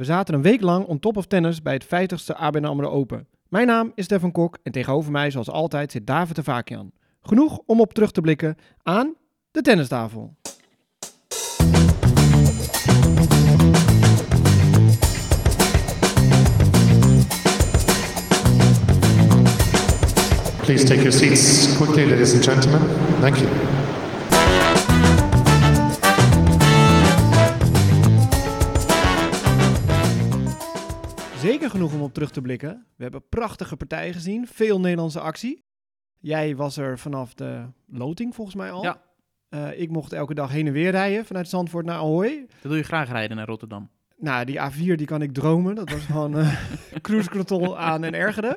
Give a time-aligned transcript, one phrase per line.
[0.00, 3.26] We zaten een week lang on top of tennis bij het 50ste ABN AMRO Open.
[3.48, 6.92] Mijn naam is Stefan Kok en tegenover mij, zoals altijd, zit David de Vakian.
[7.22, 9.14] Genoeg om op terug te blikken aan
[9.50, 10.34] de tennistafel.
[20.62, 22.80] Please take your seats quickly, ladies and gentlemen.
[23.20, 23.79] Thank you.
[31.40, 32.86] Zeker genoeg om op terug te blikken.
[32.96, 35.64] We hebben prachtige partijen gezien, veel Nederlandse actie.
[36.18, 38.82] Jij was er vanaf de loting volgens mij al.
[38.82, 39.02] Ja.
[39.48, 42.46] Eh, ik mocht elke dag heen en weer rijden vanuit Zandvoort naar Ahoy.
[42.48, 43.90] Dat doe je graag rijden naar Rotterdam.
[44.20, 45.74] Nou, die A4 die kan ik dromen.
[45.74, 46.44] Dat was gewoon
[47.02, 48.56] cruise control aan en ergeren.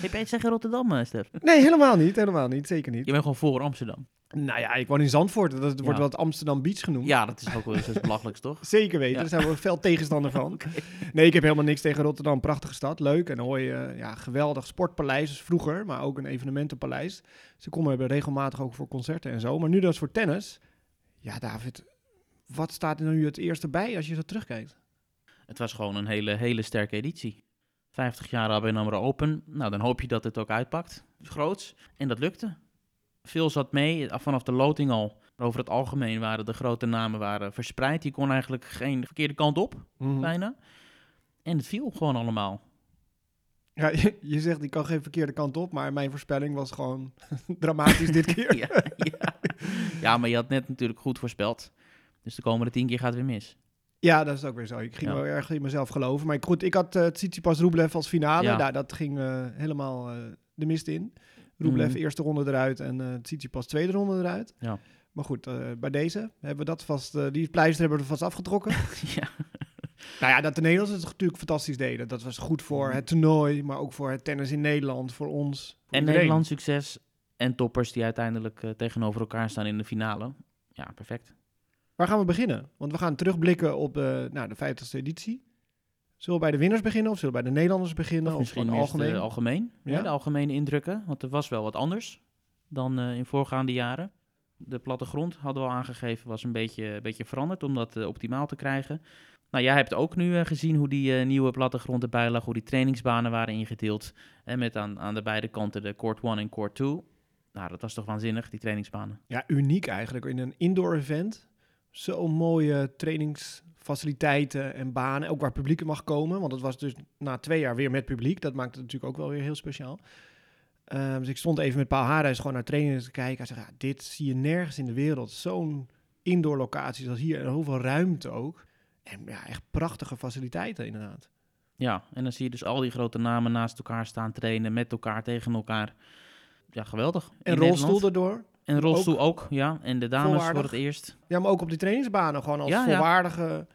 [0.00, 1.28] Hey, ben je zeggen Rotterdam, eh, Stef?
[1.40, 2.16] Nee, helemaal niet.
[2.16, 2.66] Helemaal niet.
[2.66, 3.04] Zeker niet.
[3.04, 4.06] Je bent gewoon voor Amsterdam.
[4.34, 5.50] Nou ja, ik woon in Zandvoort.
[5.50, 5.92] Dat wordt Ja.
[5.92, 7.06] wel het Amsterdam Beach genoemd.
[7.06, 8.58] Ja, dat is ook wel eens het belachelijks, toch?
[8.66, 9.20] Zeker weten, Ja.
[9.28, 10.60] daar zijn we fel tegenstander van.
[11.12, 12.40] Nee, ik heb helemaal niks tegen Rotterdam.
[12.40, 13.30] Prachtige stad, leuk.
[13.30, 17.22] En hoor je, ja, geweldig sportpaleis dus vroeger, maar ook een evenementenpaleis.
[17.56, 19.58] Ze komen regelmatig ook voor concerten en zo.
[19.58, 20.60] Maar nu dus voor tennis.
[21.18, 21.84] Ja, David,
[22.54, 24.76] wat staat er nu het eerste bij als je zo terugkijkt?
[25.46, 27.44] Het was gewoon een hele, hele sterke editie.
[27.90, 29.42] 50 jaar ABN AMRO Open.
[29.46, 31.04] Nou, dan hoop je dat het ook uitpakt.
[31.22, 31.74] Groots.
[31.96, 32.56] En dat lukte.
[33.22, 35.20] Veel zat mee, eh, vanaf de loting al.
[35.36, 38.02] Maar over het algemeen waren de grote namen waren verspreid.
[38.02, 40.20] Die kon eigenlijk geen verkeerde kant op, Mhm.
[40.20, 40.54] bijna.
[41.42, 42.62] En het viel gewoon allemaal.
[43.74, 47.12] Ja, je, je zegt, ik kan geen verkeerde kant op, maar mijn voorspelling was gewoon
[47.58, 48.56] dramatisch dit keer.
[48.62, 49.34] ja, ja.
[50.00, 51.72] ja, maar je had net natuurlijk goed voorspeld.
[52.22, 53.56] Dus de komende tien keer gaat het weer mis.
[53.98, 54.78] Ja, dat is ook weer zo.
[54.78, 55.16] Ik ging Ja.
[55.16, 56.26] wel erg in mezelf geloven.
[56.26, 58.46] Maar goed, ik had uh, Tsitsipas Rublev als finale.
[58.46, 58.56] Ja.
[58.56, 60.16] Nou, dat ging eh, helemaal eh,
[60.54, 61.12] de mist in.
[61.56, 61.96] Rublev Mhm.
[61.98, 64.54] eerste ronde eruit en eh Tsitsipas tweede ronde eruit.
[64.58, 64.78] Ja.
[65.12, 65.48] Maar goed,
[65.80, 68.70] bij deze hebben we dat vast, die pleister hebben we er vast afgetrokken.
[69.20, 69.28] ja.
[70.20, 72.08] nou ja, dat de Nederlanders het natuurlijk fantastisch deden.
[72.08, 75.80] Dat was goed voor het toernooi, maar ook voor het tennis in Nederland, voor ons.
[75.86, 76.04] voor En.
[76.04, 76.98] Nederlands succes.
[77.36, 80.32] En toppers die uiteindelijk tegenover elkaar staan in de finale.
[80.68, 81.34] Ja, perfect.
[82.02, 82.68] Waar gaan we beginnen?
[82.76, 85.42] Want we gaan terugblikken op eh, nou, de 50ste editie.
[86.16, 88.26] Zullen we bij de winnaars beginnen of zullen we bij de Nederlanders beginnen?
[88.26, 89.16] Of Of, misschien eerst algemeen?
[89.16, 89.52] algemeen.
[89.52, 90.02] algemeen Ja?
[90.02, 91.04] de algemene indrukken.
[91.06, 92.22] Want er was wel wat anders
[92.68, 94.10] dan eh, in voorgaande jaren.
[94.56, 98.06] De plattegrond hadden we al aangegeven was een beetje, een beetje veranderd om dat eh,
[98.06, 99.02] optimaal te krijgen.
[99.50, 103.30] Nou, jij hebt ook nu gezien hoe die nieuwe plattegrond erbij lag, hoe die trainingsbanen
[103.30, 104.12] waren ingedeeld.
[104.44, 107.00] En met aan, aan de beide kanten de court 1 en court 2.
[107.52, 109.20] Nou, dat was toch waanzinnig, die trainingsbanen.
[109.26, 110.24] Ja, uniek eigenlijk.
[110.24, 111.50] In een indoor event.
[111.92, 115.28] Zo'n mooie trainingsfaciliteiten en banen.
[115.28, 116.40] Ook waar publiek mag komen.
[116.40, 118.40] Want het was dus na twee jaar weer met publiek.
[118.40, 119.98] Dat maakt het natuurlijk ook wel weer heel speciaal.
[120.84, 123.36] Ehm, dus ik stond even met Paul Haarhuis gewoon naar trainingen te kijken.
[123.36, 125.30] Hij zei, ja, dit zie je nergens in de wereld.
[125.30, 125.88] Zo'n
[126.22, 127.40] indoor locatie zoals hier.
[127.40, 128.64] En hoeveel ruimte ook.
[129.02, 131.28] En ja, echt prachtige faciliteiten inderdaad.
[131.76, 134.92] Ja, en dan zie je dus al die grote namen naast elkaar staan trainen, met
[134.92, 135.94] elkaar, tegen elkaar.
[136.70, 137.30] Ja, geweldig.
[137.42, 138.44] En rolstoel erdoor.
[138.64, 139.78] En rolstoel ook, ja.
[139.82, 140.60] En de dames Volwaardig.
[140.62, 141.16] voor het eerst.
[141.28, 142.42] Ja, maar ook op die trainingsbanen.
[142.42, 143.66] Gewoon als Ja, volwaardige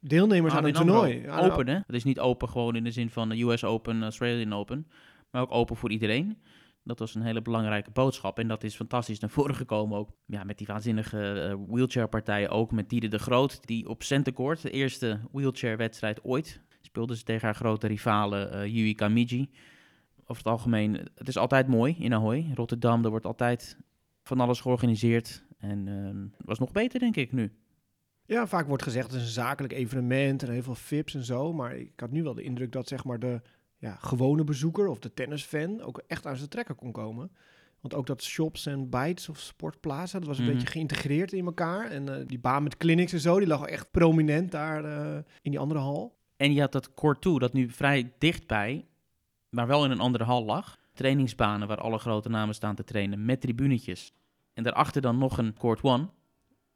[0.00, 0.72] deelnemers aan AMRO.
[0.78, 1.26] toernooi.
[1.28, 1.74] Aan- Open, hè?
[1.74, 4.86] Het is niet open gewoon in de zin van de US Open, Australian Open.
[5.30, 6.38] Maar ook open voor iedereen.
[6.84, 8.38] Dat was een hele belangrijke boodschap.
[8.38, 10.10] En dat is fantastisch naar voren gekomen ook.
[10.26, 12.50] Ja, met die waanzinnige eh, wheelchairpartijen.
[12.50, 13.66] Ook met Diede de Groot.
[13.66, 18.94] Die op Centercourt, de eerste wheelchairwedstrijd ooit, speelde ze tegen haar grote rivale eh Yui
[18.94, 19.50] Kamiji.
[20.20, 22.50] Over het algemeen, het is altijd mooi in Ahoy.
[22.54, 23.76] Rotterdam, er wordt altijd
[24.26, 25.44] van alles georganiseerd.
[25.58, 25.86] En
[26.36, 27.52] het was nog beter, denk ik, nu.
[28.24, 31.52] Ja, vaak wordt gezegd het is een zakelijk evenement en heel veel VIP's en zo.
[31.52, 33.40] Maar ik had nu wel de indruk dat zeg maar de
[33.78, 37.30] ja, gewone bezoeker of de tennisfan ook echt aan zijn trekken kon komen.
[37.80, 40.52] Want ook dat shops en bites of sportplaza, dat was een Mhm.
[40.52, 41.90] beetje geïntegreerd in elkaar.
[41.90, 45.50] En eh, die baan met clinics en zo, die lag echt prominent daar eh, in
[45.50, 46.16] die andere hal.
[46.36, 48.86] En je had dat court 2, dat nu vrij dichtbij,
[49.48, 50.78] maar wel in een andere hal lag.
[50.96, 54.12] Trainingsbanen waar alle grote namen staan te trainen met tribunetjes.
[54.54, 56.10] En daarachter dan nog een court 1.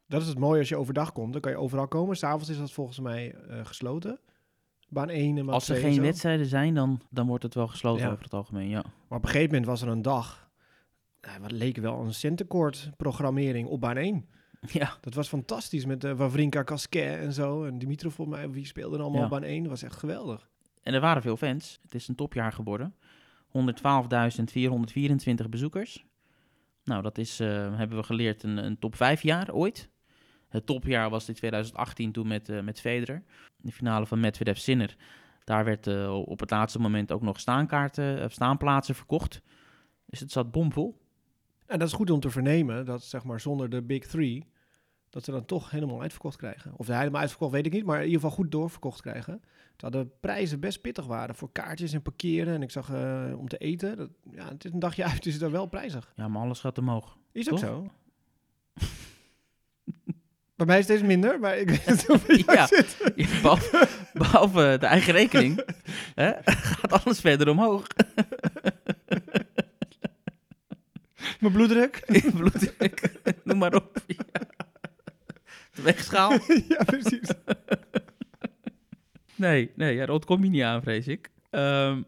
[0.06, 2.16] Dat is het mooie als je overdag komt, dan kan je overal komen.
[2.16, 4.18] S'avonds is dat volgens mij eh, gesloten.
[4.88, 7.54] Baan 1 en baan Als er 2 en geen wedstrijden zijn, dan, dan wordt het
[7.54, 8.10] wel gesloten Ja.
[8.12, 8.82] over het algemeen, ja.
[9.08, 10.50] Maar op een gegeven moment was er een dag,
[11.20, 14.26] nou, wat leek wel een centercourt programmering op baan 1.
[14.72, 17.64] Ja, Dat was fantastisch met uh, Wawrinka Kasquet en zo.
[17.64, 19.24] En Dimitrov, volgens mij, wie speelde allemaal Ja.
[19.24, 19.60] op baan 1?
[19.62, 20.48] Dat was echt geweldig.
[20.82, 21.78] en er waren veel fans.
[21.82, 22.94] Het is een topjaar geworden.
[23.50, 26.04] 112.424 bezoekers.
[26.84, 29.90] Nou, dat is, eh, hebben we geleerd, een, een top 5 jaar ooit.
[30.48, 33.22] Het topjaar was in 2018 toen met, eh met Federer.
[33.56, 34.96] De finale van Medvedev Sinner.
[35.44, 39.42] Daar werd eh, op het laatste moment ook nog staankaarten, staanplaatsen verkocht.
[40.06, 41.00] Dus het zat bomvol.
[41.66, 44.46] En dat is goed om te vernemen, dat zeg maar zonder de big three...
[45.10, 46.72] dat ze dan toch helemaal uitverkocht krijgen.
[46.76, 49.42] Of helemaal uitverkocht weet ik niet, maar in ieder geval goed doorverkocht krijgen.
[49.76, 52.54] Terwijl de prijzen best pittig waren voor kaartjes en parkeren.
[52.54, 55.32] En ik zag eh, om te eten, dat, ja, het is een dagje uit, is
[55.34, 56.12] het er wel prijzig.
[56.16, 57.18] Ja, maar alles gaat omhoog.
[57.32, 57.86] Is ook zo.
[60.56, 62.66] Bij mij is het steeds minder, maar ik weet het Ja.
[62.66, 63.12] zit.
[63.16, 65.64] Ja, behalve, behalve de eigen rekening
[66.14, 67.86] hè, gaat alles verder omhoog.
[71.40, 72.04] Mijn bloeddruk.
[72.34, 74.02] Bloeddruk, noem maar op.
[74.06, 74.68] Ja.
[75.74, 76.32] De weegschaal.
[76.68, 77.30] ja, precies.
[79.36, 81.30] Nee, nee ja, dat kom je niet aan, vrees ik.
[81.50, 82.02] Ehm,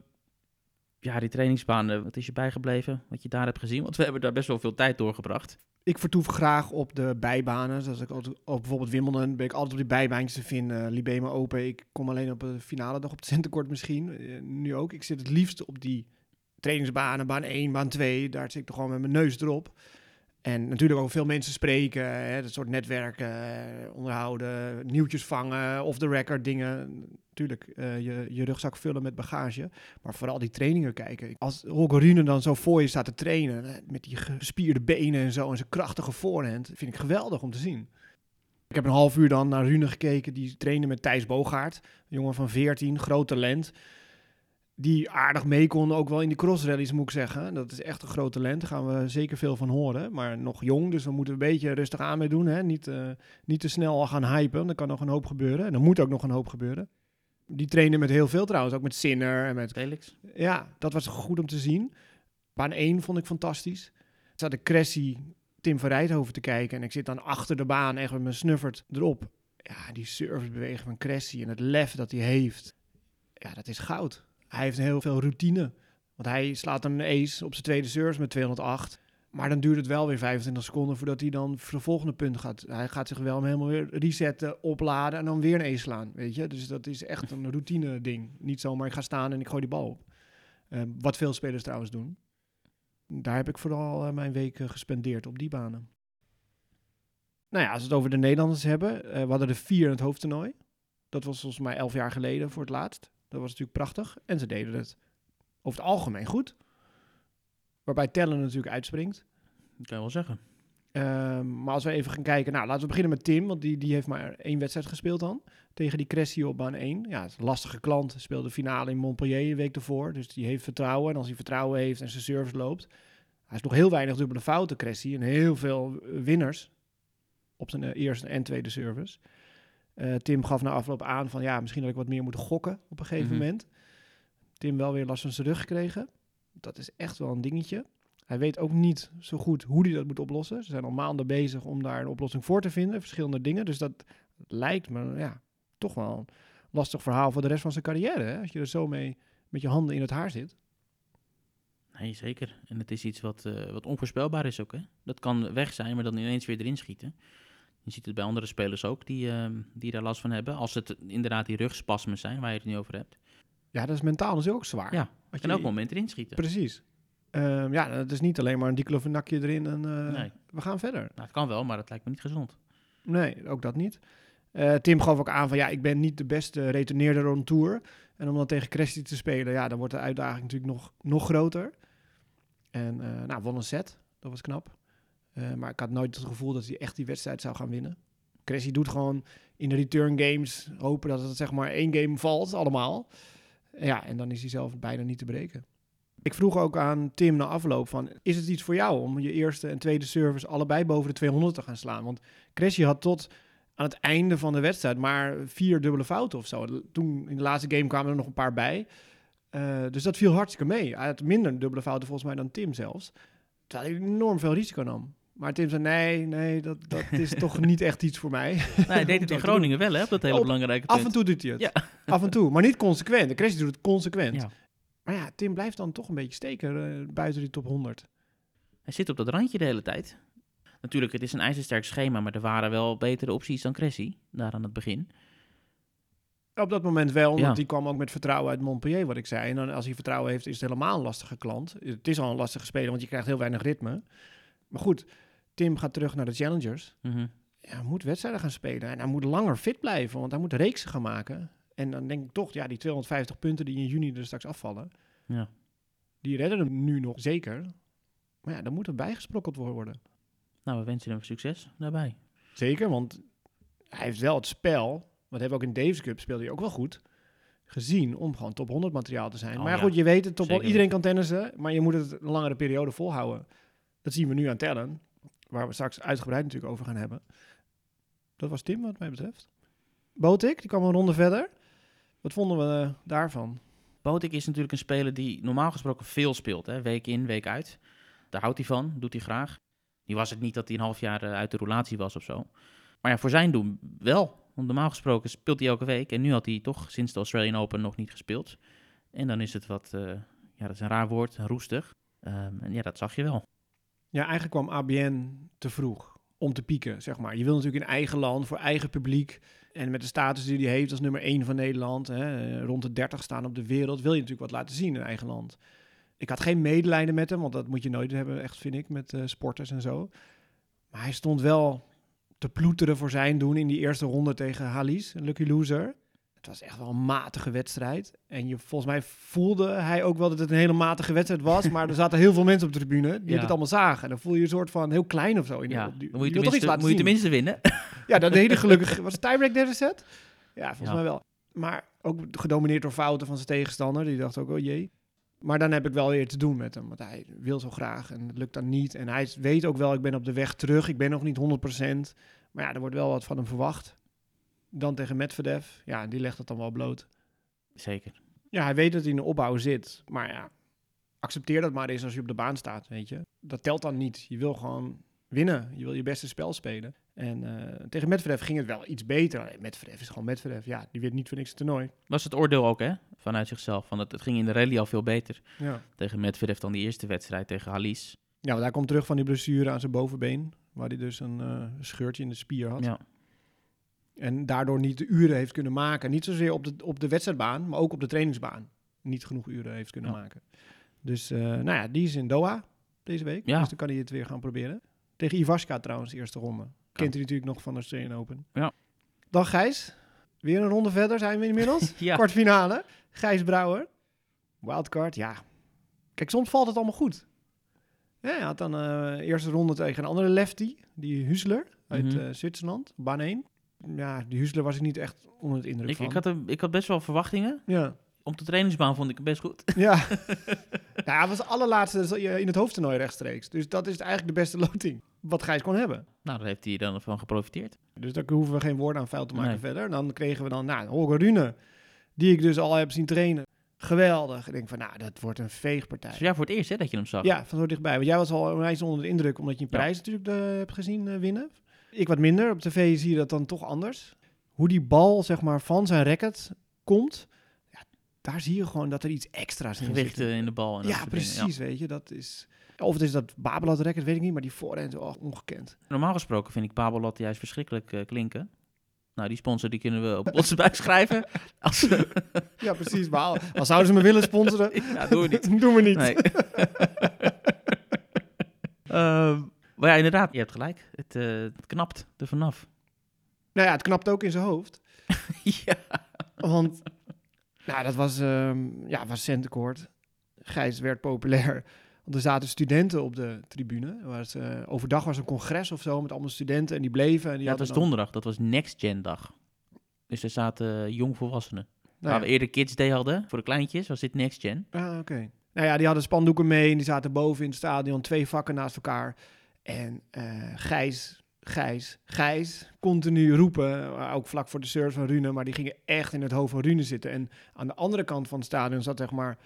[0.98, 3.02] ja, die trainingsbanen, wat is je bijgebleven?
[3.08, 3.82] Wat je daar hebt gezien?
[3.82, 5.58] Want we hebben daar best wel veel tijd doorgebracht.
[5.82, 7.82] Ik vertoef graag op de bijbanen.
[7.82, 10.92] Zoals ik altijd, op bijvoorbeeld Wimbledon ben ik altijd op die bijbaantjes te vinden.
[10.92, 11.66] Libema Open.
[11.66, 14.18] Ik kom alleen op de finale dag op het centenkort misschien.
[14.18, 14.92] Eh, nu ook.
[14.92, 16.06] Ik zit het liefst op die
[16.60, 17.26] trainingsbanen.
[17.26, 18.28] Baan 1, baan 2.
[18.28, 19.72] Daar zit ik toch gewoon met mijn neus erop.
[20.42, 22.24] En natuurlijk ook veel mensen spreken.
[22.24, 25.84] Hè, dat soort netwerken, eh, onderhouden, nieuwtjes vangen.
[25.84, 27.04] Of de record dingen.
[27.28, 29.70] Natuurlijk eh, je, je rugzak vullen met bagage.
[30.02, 31.34] Maar vooral die trainingen kijken.
[31.38, 33.64] Als Holger Rune dan zo voor je staat te trainen.
[33.64, 35.50] hè, Met die gespierde benen en zo.
[35.50, 36.70] En zijn krachtige voorhand.
[36.74, 37.88] Vind ik geweldig om te zien.
[38.68, 40.34] Ik heb een half uur dan naar Rune gekeken.
[40.34, 41.80] Die trainde met Thijs Bogaert.
[41.82, 43.72] Een jongen van 14, groot talent.
[44.74, 47.54] Die aardig mee kon, ook wel in die crossrallies moet ik zeggen.
[47.54, 48.60] Dat is echt een groot talent.
[48.60, 50.12] Daar gaan we zeker veel van horen.
[50.12, 52.46] Maar nog jong, dus we moeten een beetje rustig aan mee doen.
[52.46, 52.62] Hè?
[52.62, 53.10] Niet, eh,
[53.44, 54.68] niet te snel al gaan hypen.
[54.68, 55.66] Er kan nog een hoop gebeuren.
[55.66, 56.88] En er moet ook nog een hoop gebeuren.
[57.46, 58.74] Die trainen met heel veel trouwens.
[58.74, 60.16] Ook met Sinner en met Felix?
[60.34, 61.92] ja, dat was goed om te zien.
[62.54, 63.92] Baan 1 vond ik fantastisch.
[63.94, 65.16] Er zat de Cressy
[65.60, 66.78] Tim van Rijthoven te kijken.
[66.78, 69.30] En ik zit dan achter de baan echt met mijn snuffert erop.
[69.56, 72.74] Ja, die servicebeweging van Cressy en het lef dat hij heeft.
[73.34, 74.24] Ja, dat is goud.
[74.52, 75.72] Hij heeft heel veel routine.
[76.14, 79.00] Want hij slaat een ace op zijn tweede service met 208.
[79.30, 82.36] Maar dan duurt het wel weer 25 seconden voordat hij dan voor de volgende punt
[82.36, 82.64] gaat.
[82.66, 86.12] Hij gaat zich wel helemaal weer resetten, opladen en dan weer een ace slaan.
[86.14, 86.46] Weet je?
[86.46, 88.30] Dus dat is echt een routine ding.
[88.38, 90.04] Niet zomaar ik ga staan en ik gooi die bal op.
[90.68, 92.16] Eh, wat veel spelers trouwens doen.
[93.06, 95.88] Daar heb ik vooral eh, mijn week eh, gespendeerd op die banen.
[97.48, 99.04] Nou ja, als we het over de Nederlanders hebben.
[99.12, 100.52] eh, we hadden er vier in het hoofdtoernooi.
[101.08, 103.10] Dat was volgens mij elf jaar geleden voor het laatst.
[103.32, 104.16] Dat was natuurlijk prachtig.
[104.24, 104.96] En ze deden het
[105.62, 106.56] over het algemeen goed.
[107.84, 109.24] Waarbij Tellen natuurlijk uitspringt.
[109.76, 110.40] Dat kan je wel zeggen.
[110.92, 113.78] Ehm, maar als we even gaan kijken, nou laten we beginnen met Tim, want die,
[113.78, 115.42] die heeft maar één wedstrijd gespeeld dan.
[115.74, 117.06] Tegen die Cressy op baan 1.
[117.08, 118.14] Ja, het is een lastige klant.
[118.18, 120.12] Speelde finale in Montpellier een week ervoor.
[120.12, 121.10] Dus die heeft vertrouwen.
[121.10, 122.86] En als hij vertrouwen heeft en zijn service loopt.
[123.46, 125.14] Hij is nog heel weinig dubbele fouten, Cressy.
[125.14, 126.70] En heel veel winners
[127.56, 129.18] op zijn eh, eerste en tweede service.
[129.94, 132.80] Eh, Tim gaf na afloop aan van ja, misschien had ik wat meer moeten gokken
[132.88, 133.38] op een gegeven Mhm.
[133.38, 133.66] moment.
[134.52, 136.08] Tim wel weer last van zijn rug gekregen.
[136.52, 137.84] Dat is echt wel een dingetje.
[138.26, 140.64] Hij weet ook niet zo goed hoe hij dat moet oplossen.
[140.64, 143.00] Ze zijn al maanden bezig om daar een oplossing voor te vinden.
[143.00, 143.64] Verschillende dingen.
[143.64, 144.04] Dus dat
[144.46, 145.40] lijkt me ja,
[145.78, 146.26] toch wel een
[146.70, 148.22] lastig verhaal voor de rest van zijn carrière.
[148.22, 148.40] Hè?
[148.40, 149.16] Als je er zo mee
[149.48, 150.56] met je handen in het haar zit.
[151.98, 152.60] Nee, zeker.
[152.66, 154.72] En het is iets wat, eh, wat onvoorspelbaar is ook.
[154.72, 154.78] Hè?
[155.04, 157.14] Dat kan weg zijn, maar dan ineens weer erin schieten.
[157.82, 160.54] Je ziet het bij andere spelers ook die, ehm, die daar last van hebben.
[160.56, 163.18] Als het inderdaad die rugspasmen zijn waar je het nu over hebt.
[163.70, 164.94] Ja, dat is mentaal dus ook zwaar.
[164.94, 166.36] Ja, je- elk moment erin schieten.
[166.36, 166.82] Precies.
[167.30, 169.80] Ehm, ja, het is niet alleen maar een diclofenakje erin en
[170.12, 170.30] Nee.
[170.50, 171.00] we gaan verder.
[171.00, 172.56] Nou, het kan wel, maar dat lijkt me niet gezond.
[173.02, 173.98] Nee, ook dat niet.
[174.50, 177.80] Eh, Tim gaf ook aan van ja, ik ben niet de beste retourneerder on tour.
[178.16, 181.24] En om dan tegen Cressy te spelen, ja, dan wordt de uitdaging natuurlijk nog, nog
[181.24, 181.70] groter.
[182.70, 183.98] En eh, nou, won een set.
[184.20, 184.76] Dat was knap.
[185.32, 187.96] Eh, maar ik had nooit het gevoel dat hij echt die wedstrijd zou gaan winnen.
[188.44, 189.24] Cressy doet gewoon
[189.56, 193.08] in de return games hopen dat het zeg maar één game valt, allemaal.
[193.78, 195.64] Ja, en dan is hij zelf bijna niet te breken.
[196.22, 199.32] Ik vroeg ook aan Tim na afloop van, is het iets voor jou om je
[199.32, 202.04] eerste en tweede service allebei boven de 200 te gaan slaan?
[202.04, 202.20] Want
[202.54, 203.28] Cressy had tot
[203.74, 206.82] aan het einde van de wedstrijd maar vier dubbele fouten of zo.
[206.92, 208.86] Toen in de laatste game kwamen er nog een paar bij.
[209.50, 210.96] Eh, dus dat viel hartstikke mee.
[210.96, 213.12] Hij had minder dubbele fouten volgens mij dan Tim zelfs.
[213.66, 215.14] Terwijl hij enorm veel risico nam.
[215.32, 218.52] Maar Tim zei, nee, nee, dat, dat is toch niet echt iets voor mij.
[218.54, 220.02] Nee, hij deed het in Groningen wel, hè?
[220.02, 221.06] Op dat hele Op- belangrijke Af punt.
[221.06, 221.60] en toe doet hij het.
[221.60, 221.72] Ja.
[222.14, 223.28] Af en toe, maar niet consequent.
[223.28, 224.34] De Cressy doet het consequent.
[224.34, 224.50] Ja.
[225.04, 228.04] Maar ja, Tim blijft dan toch een beetje steken eh, buiten die top 100.
[228.82, 230.16] Hij zit op dat randje de hele tijd.
[230.80, 234.52] Natuurlijk, het is een ijzersterk schema, maar er waren wel betere opties dan Cressy, daar
[234.52, 235.08] aan het begin.
[236.54, 237.52] Op dat moment wel, want Ja.
[237.54, 239.50] die kwam ook met vertrouwen uit Montpellier, wat ik zei.
[239.50, 241.74] En dan, als hij vertrouwen heeft, is het helemaal een lastige klant.
[241.78, 244.02] Het is al een lastige speler, want je krijgt heel weinig ritme.
[244.72, 245.06] Maar goed,
[245.54, 246.94] Tim gaat terug naar de Challengers.
[247.00, 247.18] Mhm.
[247.60, 248.88] Ja, hij moet wedstrijden gaan spelen.
[248.88, 251.50] En hij moet langer fit blijven, want hij moet reeksen gaan maken.
[251.74, 254.90] En dan denk ik toch, ja, die 250 punten die in juni er straks afvallen,
[255.26, 255.48] Ja.
[256.20, 257.66] die redden hem nu nog zeker.
[258.40, 260.00] Maar ja, dan moet er bijgesprokkeld worden.
[260.64, 262.16] Nou, we wensen hem succes daarbij.
[262.54, 263.20] Zeker, want
[263.88, 264.90] hij heeft wel het spel,
[265.28, 267.02] wat hebben we ook in Davis Cup speelde hij ook wel goed,
[267.64, 269.56] gezien om gewoon top 100 materiaal te zijn.
[269.56, 269.82] Oh, maar ja.
[269.82, 272.56] goed, je weet het, top, Zeker iedereen kan tennissen, maar je moet het een langere
[272.56, 273.46] periode volhouden.
[274.02, 275.00] Dat zien we nu aan tellen,
[275.48, 277.22] waar we straks uitgebreid natuurlijk over gaan hebben.
[278.36, 279.48] Dat was Tim, wat mij betreft.
[280.12, 281.50] Botik, die kwam een ronde verder.
[282.20, 283.60] Wat vonden we eh, daarvan?
[284.02, 286.66] Botik is natuurlijk een speler die normaal gesproken veel speelt.
[286.66, 286.82] Hè?
[286.82, 287.78] Week in, week uit.
[288.28, 289.58] Daar houdt hij van, doet hij graag.
[290.04, 292.22] Die was het niet dat hij een half jaar eh, uit de roulatie was of
[292.22, 292.46] zo.
[293.00, 294.40] Maar ja, voor zijn doen wel.
[294.54, 296.12] Want normaal gesproken speelt hij elke week.
[296.12, 298.56] En nu had hij toch sinds de Australian Open nog niet gespeeld.
[299.10, 300.00] En dan is het wat, eh,
[300.54, 301.94] ja, dat is een raar woord, roestig.
[302.20, 303.42] Ehm, en ja, dat zag je wel.
[304.12, 307.36] Ja, eigenlijk kwam ABN te vroeg om te pieken, zeg maar.
[307.36, 309.40] Je wil natuurlijk in eigen land, voor eigen publiek...
[309.72, 312.08] en met de status die hij heeft als nummer 1 van Nederland...
[312.08, 314.02] Hè, rond de 30 staan op de wereld...
[314.02, 315.58] wil je natuurlijk wat laten zien in eigen land.
[316.16, 318.88] Ik had geen medelijden met hem, want dat moet je nooit hebben, echt vind ik...
[318.88, 320.08] met eh, sporters en zo.
[320.90, 321.88] Maar hij stond wel
[322.38, 323.56] te ploeteren voor zijn doen...
[323.56, 325.94] in die eerste ronde tegen Halis, een lucky loser...
[326.42, 328.12] Het was echt wel een matige wedstrijd.
[328.28, 331.68] En je, volgens mij voelde hij ook wel dat het een hele matige wedstrijd was.
[331.68, 333.40] Maar er zaten heel veel mensen op de tribune die Ja.
[333.40, 334.02] het allemaal zagen.
[334.02, 335.60] En dan voel je je een soort van heel klein of zo.
[335.60, 337.60] In de- Ja, op die- dan moet je, iets tenminste, moet je tenminste winnen.
[338.06, 338.96] Ja, dat deed gelukkig.
[339.02, 340.04] Was het tiebreak derde set?
[340.54, 340.94] Ja, volgens Ja.
[340.94, 341.20] mij wel.
[341.52, 344.04] Maar ook gedomineerd door fouten van zijn tegenstander.
[344.04, 344.90] Die dacht ook, oh jee.
[345.38, 346.86] Maar dan heb ik wel weer te doen met hem.
[346.88, 348.94] Want hij wil zo graag en het lukt dan niet.
[348.94, 350.88] En hij weet ook wel, ik ben op de weg terug.
[350.88, 352.14] Ik ben nog niet 100%.
[352.50, 353.96] Maar ja, er wordt wel wat van hem verwacht.
[354.74, 355.66] Dan tegen Medvedev.
[355.84, 357.06] Ja, die legt het dan wel bloot.
[357.74, 358.12] Zeker.
[358.50, 360.02] Ja, hij weet dat hij in de opbouw zit.
[360.06, 360.50] Maar ja,
[361.20, 363.20] accepteer dat maar eens als je op de baan staat, weet je.
[363.40, 364.26] Dat telt dan niet.
[364.28, 365.72] Je wil gewoon winnen.
[365.74, 366.94] Je wil je beste spel spelen.
[367.14, 369.40] En eh, tegen Medvedev ging het wel iets beter.
[369.40, 370.66] Alleen Medvedev is gewoon Medvedev.
[370.66, 371.90] Ja, die weet niet voor niks het toernooi.
[372.06, 372.92] Was het oordeel ook, hè?
[373.16, 373.86] Vanuit zichzelf.
[373.86, 375.82] Van het, het ging in de rally al veel beter Ja.
[375.96, 378.16] tegen Medvedev dan die eerste wedstrijd tegen Halis.
[378.40, 380.52] Ja, want hij komt terug van die blessure aan zijn bovenbeen.
[380.72, 382.84] Waar hij dus een eh, scheurtje in de spier had.
[382.84, 382.98] Ja.
[384.16, 386.10] En daardoor niet de uren heeft kunnen maken.
[386.10, 388.68] Niet zozeer op de, op de wedstrijdbaan, maar ook op de trainingsbaan.
[389.00, 390.16] Niet genoeg uren heeft kunnen Ja.
[390.16, 390.40] maken.
[391.00, 392.64] Dus, eh, nou ja, die is in Doha
[393.02, 393.46] deze week.
[393.46, 393.58] Ja.
[393.58, 394.80] Dus dan kan hij het weer gaan proberen.
[395.16, 396.62] Tegen Ivaska trouwens, de eerste ronde.
[396.92, 398.46] Kent hij natuurlijk nog van de Australian Open.
[398.52, 398.72] Ja.
[399.30, 399.96] Dan Gijs.
[400.40, 401.92] Weer een ronde verder zijn we inmiddels.
[401.98, 402.14] Ja.
[402.14, 402.84] Kwartfinale.
[403.10, 403.86] Gijs Brouwer.
[404.58, 405.34] Wildcard, ja.
[406.14, 407.26] Kijk, soms valt het allemaal goed.
[408.20, 410.76] Ja, hij had dan eh eerste ronde tegen een andere lefty.
[410.94, 412.18] Die Husler uit Mhm.
[412.18, 412.92] eh, Zwitserland.
[412.96, 413.44] Baan 1.
[413.96, 416.06] Ja, die Husler was ik niet echt onder het indruk Ik, van.
[416.06, 417.62] ik, had een, ik had best wel verwachtingen.
[417.66, 417.96] Ja.
[418.22, 419.62] Op de trainingsbaan vond ik het best goed.
[419.76, 419.94] Ja.
[421.04, 423.48] ja, hij was de allerlaatste in het hoofdtoernooi rechtstreeks.
[423.48, 425.02] Dus dat is eigenlijk de beste loting.
[425.20, 426.06] Wat Gijs kon hebben.
[426.22, 427.76] Nou, daar heeft hij dan van geprofiteerd.
[427.94, 429.58] Dus daar hoeven we geen woorden aan vuil te maken Nee.
[429.58, 429.90] verder.
[429.90, 431.54] Dan kregen we dan, nou, Holger Rune.
[432.14, 433.46] Die ik dus al heb zien trainen.
[433.76, 434.46] Geweldig.
[434.46, 436.10] Ik denk van, nou, dat wordt een veegpartij.
[436.10, 437.24] Dus ja, voor het eerst hè, dat je hem zag.
[437.24, 437.94] Ja, van zo dichtbij.
[437.94, 439.78] Want jij was al onwijs onder de indruk, omdat je een Ja.
[439.78, 441.50] prijs natuurlijk eh, hebt gezien eh, winnen.
[441.94, 442.50] Ik wat minder.
[442.50, 444.14] Op tv zie je dat dan toch anders.
[444.52, 446.50] Hoe die bal, zeg maar, van zijn racket
[446.84, 447.26] komt.
[447.70, 447.78] Ja,
[448.20, 450.26] daar zie je gewoon dat er iets extra's in Gewicht zit.
[450.26, 450.80] eh, in de bal.
[450.80, 451.86] En Ja, precies, weet je.
[451.86, 452.48] Dat is...
[452.78, 454.32] Of het is dat Babelat racket, weet ik niet.
[454.32, 455.76] Maar die voorhand, oh, ongekend.
[455.88, 458.50] Normaal gesproken vind ik Babolat juist verschrikkelijk eh, klinken.
[459.14, 461.24] Nou, die sponsor die kunnen we op onze buik schrijven.
[461.58, 461.86] Als,
[462.58, 463.08] Ja, precies.
[463.08, 465.60] Maar al, al zouden ze me willen sponsoren, ja, doen we niet.
[465.60, 465.96] doen we niet.
[465.96, 466.16] Nee.
[468.86, 469.40] Ehm,
[469.82, 470.90] maar ja, inderdaad, je hebt gelijk.
[470.94, 472.66] Het, eh, het knapt er vanaf.
[473.52, 474.80] Nou ja, het knapt ook in zijn hoofd.
[475.64, 475.76] ja.
[476.36, 476.82] Want,
[477.66, 479.88] nou, dat was, ehm ja, was centenkoord.
[480.38, 481.64] Gijs werd populair.
[482.04, 484.00] Want er zaten studenten op de tribune.
[484.04, 486.76] Was, eh, overdag was een congres of zo met allemaal studenten.
[486.76, 487.30] En die bleven.
[487.30, 488.10] En die ja, dat was donderdag.
[488.10, 489.34] Dat was Next Gen dag.
[490.06, 491.66] Dus er zaten jongvolwassenen.
[491.98, 494.66] Nou Waar we eerder Kids Day hadden, voor de kleintjes, was dit Next Gen.
[494.70, 495.30] Ah, oké.
[495.52, 498.54] Nou ja, die hadden spandoeken mee en die zaten boven in het stadion, twee vakken
[498.54, 499.16] naast elkaar.
[499.62, 505.32] En eh Gijs, Gijs, Gijs, continu roepen, eh, ook vlak voor de service van Rune,
[505.32, 507.10] maar die gingen echt in het hoofd van Rune zitten.
[507.10, 509.38] En aan de andere kant van het stadion zat zeg maar,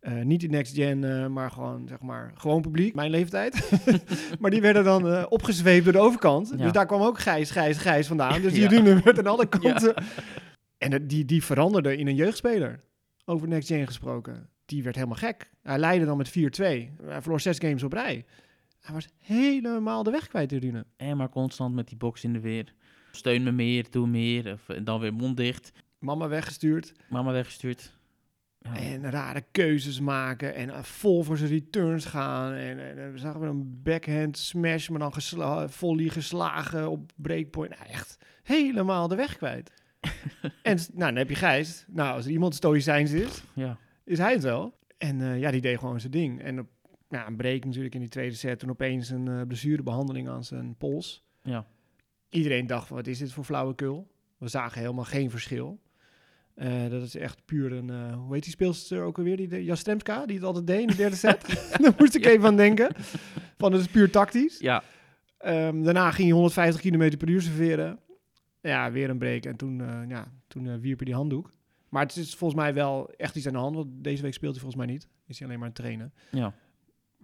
[0.00, 3.70] eh, niet die next gen, maar gewoon, zeg maar, gewoon publiek, mijn leeftijd.
[4.40, 6.48] maar die werden dan eh, opgezweept door de overkant.
[6.48, 6.56] Ja.
[6.56, 8.42] Dus daar kwam ook Gijs, Gijs, Gijs vandaan.
[8.42, 8.68] Dus die Ja.
[8.68, 9.94] Rune werd aan alle kanten.
[10.78, 12.80] En die, die veranderde in een jeugdspeler.
[13.24, 14.48] Over Next Gen gesproken.
[14.64, 15.50] Die werd helemaal gek.
[15.62, 16.32] Hij leidde dan met 4-2.
[16.60, 18.24] Hij verloor zes games op rij.
[18.84, 20.86] Hij was helemaal de weg kwijt, Rune.
[20.96, 22.74] En maar constant met die box in de weer.
[23.10, 24.52] Steun me meer, doe meer.
[24.52, 25.72] Of, en dan weer mond dicht.
[25.98, 26.92] Mama weggestuurd.
[27.08, 27.92] Mama weggestuurd.
[28.58, 28.76] Ja.
[28.76, 30.54] En rare keuzes maken.
[30.54, 32.52] En eh, vol voor zijn returns gaan.
[32.52, 37.78] En, en, we zagen we een backhand smash, maar dan gesla volley geslagen op breakpoint.
[37.78, 39.72] Nou, echt helemaal de weg kwijt.
[40.62, 41.84] en nou, dan heb je Gijs.
[41.88, 43.78] Nou, als er iemand stoïcijns is, ja.
[44.04, 44.78] is hij het wel.
[44.98, 46.42] En eh, ja, die deed gewoon zijn ding.
[46.42, 46.68] En op
[47.14, 48.58] ja, een break natuurlijk in die tweede set.
[48.58, 51.24] Toen opeens een eh, blessurebehandeling aan zijn pols.
[51.42, 51.66] Ja.
[52.28, 54.10] Iedereen dacht, wat is dit voor flauwekul?
[54.38, 55.80] We zagen helemaal geen verschil.
[56.54, 59.36] Eh, dat is echt puur een, eh, hoe heet die speelster ook alweer?
[59.36, 61.46] Die, de- Jastremska, die het altijd deed in de derde set.
[61.82, 62.94] Daar moest ik even aan denken.
[63.58, 64.58] Van, het is puur tactisch.
[64.58, 64.82] Ja,
[65.38, 67.98] Ehm, daarna ging hij 150 km per uur serveren.
[68.60, 69.44] Ja, weer een break.
[69.44, 71.50] En toen, eh, ja, toen wierp hij die handdoek.
[71.88, 73.76] Maar het is volgens mij wel echt iets aan de hand.
[73.76, 75.08] Want deze week speelt hij volgens mij niet.
[75.26, 76.12] Is hij alleen maar aan het trainen.
[76.30, 76.54] ja.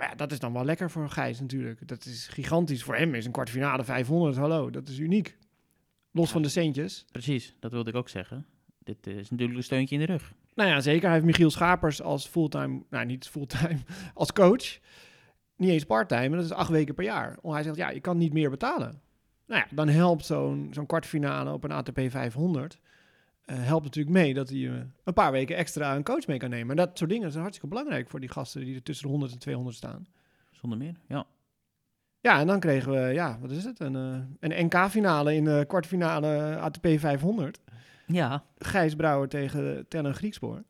[0.00, 1.88] Maar ja, dat is dan wel lekker voor Gijs natuurlijk.
[1.88, 2.82] Dat is gigantisch.
[2.82, 4.36] Voor hem is een kwartfinale 500.
[4.36, 5.36] Hallo, dat is uniek.
[6.10, 7.04] Los van de centjes.
[7.12, 7.56] precies.
[7.58, 8.46] Dat wilde ik ook zeggen.
[8.78, 10.32] Dit eh, is natuurlijk een steuntje in de rug.
[10.54, 11.02] Nou ja, zeker.
[11.02, 13.78] Hij heeft Michiel Schapers als fulltime, nou niet fulltime,
[14.14, 14.78] als coach.
[15.56, 17.36] Niet eens parttime, maar dat is acht weken per jaar.
[17.42, 19.00] Want hij zegt, ja, je kan niet meer betalen.
[19.46, 22.78] Nou ja, dan helpt zo'n zo'n kwartfinale op een ATP 500...
[23.50, 26.50] eh, helpt natuurlijk mee dat hij eh, een paar weken extra een coach mee kan
[26.50, 26.70] nemen.
[26.70, 29.32] En dat soort dingen zijn hartstikke belangrijk voor die gasten die er tussen de 100
[29.32, 30.06] en 200 staan.
[30.50, 31.26] Zonder meer, ja.
[32.20, 33.80] Ja, en dan kregen we, ja, wat is het?
[33.80, 37.60] Een, eh, een NK-finale in de kwartfinale ATP 500.
[38.06, 40.62] Ja, Gijs Brouwer tegen Tellen Griekspoor.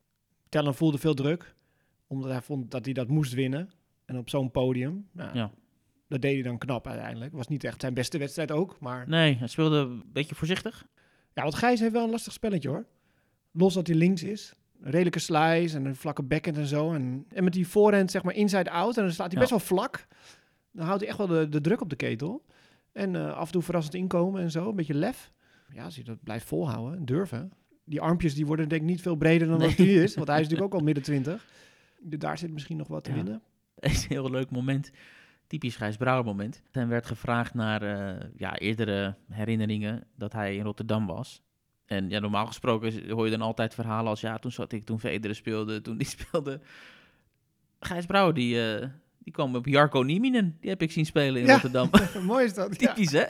[0.48, 1.54] Tellen voelde veel druk,
[2.06, 3.70] omdat hij vond dat hij dat moest winnen.
[4.04, 5.50] En op zo'n podium, nou, Ja.
[6.08, 7.32] dat deed hij dan knap uiteindelijk.
[7.32, 9.08] Was niet echt zijn beste wedstrijd ook, maar...
[9.08, 10.86] nee, hij speelde een beetje voorzichtig.
[11.32, 12.86] Ja, want Gijs heeft wel een lastig spelletje hoor.
[13.52, 14.54] Los dat hij links is.
[14.80, 16.92] Een redelijke slice en een vlakke backhand en zo.
[16.92, 18.96] En, en met die voorhand zeg maar inside-out.
[18.96, 19.38] En dan staat hij Ja.
[19.40, 20.06] best wel vlak.
[20.72, 22.44] Dan houdt hij echt wel de, de druk op de ketel.
[22.92, 24.68] En eh, af en toe verrassend inkomen en zo.
[24.68, 25.32] Een beetje lef.
[25.72, 27.52] Ja, als hij dat blijft volhouden en durven.
[27.84, 29.94] Die armpjes die worden denk ik niet veel breder dan wat Nee.
[29.94, 30.14] hij is.
[30.14, 31.46] Want hij is natuurlijk ook al midden twintig.
[32.00, 33.16] Dus daar zit misschien nog wat te Ja.
[33.16, 33.42] winnen.
[33.80, 34.90] is een heel leuk moment.
[35.50, 36.62] Typisch Gijs Brouwer moment.
[36.72, 41.42] En werd gevraagd naar eh, ja, eerdere herinneringen dat hij in Rotterdam was.
[41.86, 44.20] En ja, normaal gesproken hoor je dan altijd verhalen als...
[44.20, 46.60] ja, toen zat ik, toen Federer speelde, toen die speelde.
[47.80, 48.86] Gijs Brouwer, die, eh,
[49.18, 50.56] die kwam op Jarko Nieminen.
[50.60, 51.52] Die heb ik zien spelen in Ja.
[51.52, 51.90] Rotterdam.
[52.22, 52.80] Mooi is dat.
[52.80, 52.92] Ja.
[52.92, 53.24] Typisch, hè?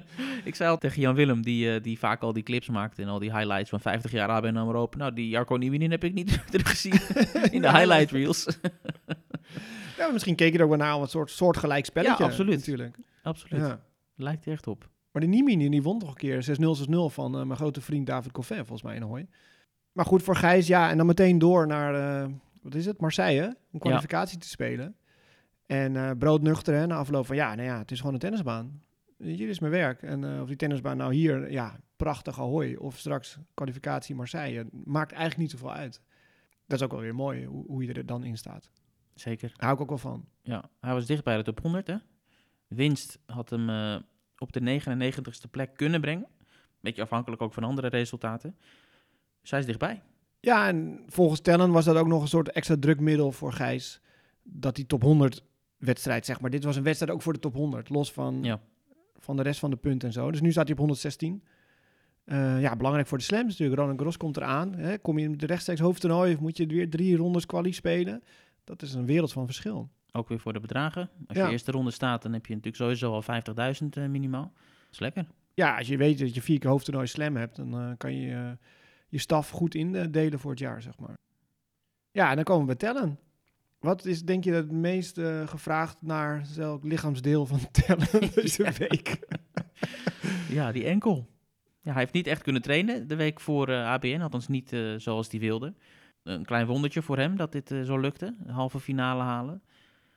[0.50, 2.98] ik zei al tegen Jan Willem, die, eh, die vaak al die clips maakt...
[2.98, 4.88] en al die highlights van 50 jaar ABN AMRO.
[4.96, 7.00] Nou, die Jarko Nieminen heb ik niet teruggezien
[7.50, 8.46] in de highlight reels.
[9.96, 12.22] Ja, misschien keek je er ook wel naar een soort soortgelijk spelletje.
[12.24, 12.56] Ja, absoluut.
[12.56, 12.96] Natuurlijk.
[13.22, 13.60] Absoluut.
[13.60, 13.80] Ja.
[14.14, 14.88] Lijkt er echt op.
[15.10, 18.06] Maar die Niemini, die won toch een keer 6-0, 6-0 van eh, mijn grote vriend
[18.06, 19.28] David Coffin, volgens mij in Hooi.
[19.92, 22.30] Maar goed, voor Gijs, ja, en dan meteen door naar, eh,
[22.62, 24.96] wat is het, Marseille, om kwalificatie te spelen.
[25.66, 28.82] En eh broodnuchter, hè, na afloop van, ja, nou ja, het is gewoon een tennisbaan.
[29.18, 30.02] Dit is mijn werk.
[30.02, 35.40] En of die tennisbaan nou hier, ja, prachtig Ahoy, of straks kwalificatie Marseille, maakt eigenlijk
[35.40, 36.00] niet zoveel uit.
[36.66, 38.70] Dat is ook wel weer mooi, hoe, hoe je er dan in staat.
[39.16, 39.48] Zeker.
[39.48, 40.24] Daar hou ik ook wel van.
[40.42, 41.96] Ja, hij was dicht bij de top 100, hè.
[42.68, 43.96] Winst had hem eh,
[44.38, 46.26] op de 99ste plek kunnen brengen.
[46.80, 48.56] Beetje afhankelijk ook van andere resultaten.
[49.40, 50.02] Dus hij is dichtbij.
[50.40, 54.00] Ja, en volgens Tellen was dat ook nog een soort extra drukmiddel voor Gijs.
[54.42, 55.42] Dat die top 100
[55.76, 56.50] wedstrijd, zeg maar.
[56.50, 57.88] Dit was een wedstrijd ook voor de top 100.
[57.88, 58.60] Los van, Ja.
[59.16, 60.30] van de rest van de punten en zo.
[60.30, 61.42] Dus nu staat hij op 116.
[62.24, 63.78] Eh, ja, belangrijk voor de slams natuurlijk.
[63.78, 64.74] Roland Garros komt eraan.
[64.74, 64.98] Hè?
[64.98, 68.22] Kom je in de rechtstreeks hoofdtoernooi of moet je weer drie rondes kwalie spelen?
[68.66, 69.90] Dat is een wereld van verschil.
[70.12, 71.10] Ook weer voor de bedragen.
[71.26, 71.44] Als Ja.
[71.46, 74.52] je eerste ronde staat, dan heb je natuurlijk sowieso al 50.000 eh, minimaal.
[74.54, 75.26] Dat is lekker.
[75.54, 78.32] Ja, als je weet dat je vier keer hoofdtoernooi slam hebt, dan eh, kan je
[78.34, 78.50] eh,
[79.08, 81.14] je staf goed indelen voor het jaar, zeg maar.
[82.10, 83.18] Ja, en dan komen we bij tellen.
[83.78, 89.18] Wat is, denk je, het meest gevraagd naar welk lichaamsdeel van tellen deze week?
[90.48, 91.28] Ja, die enkel.
[91.80, 94.20] Ja, hij heeft niet echt kunnen trainen de week voor ABN.
[94.20, 95.74] Althans niet zoals hij wilde.
[96.26, 98.34] Een klein wondertje voor hem dat dit eh, zo lukte.
[98.44, 99.62] Een halve finale halen.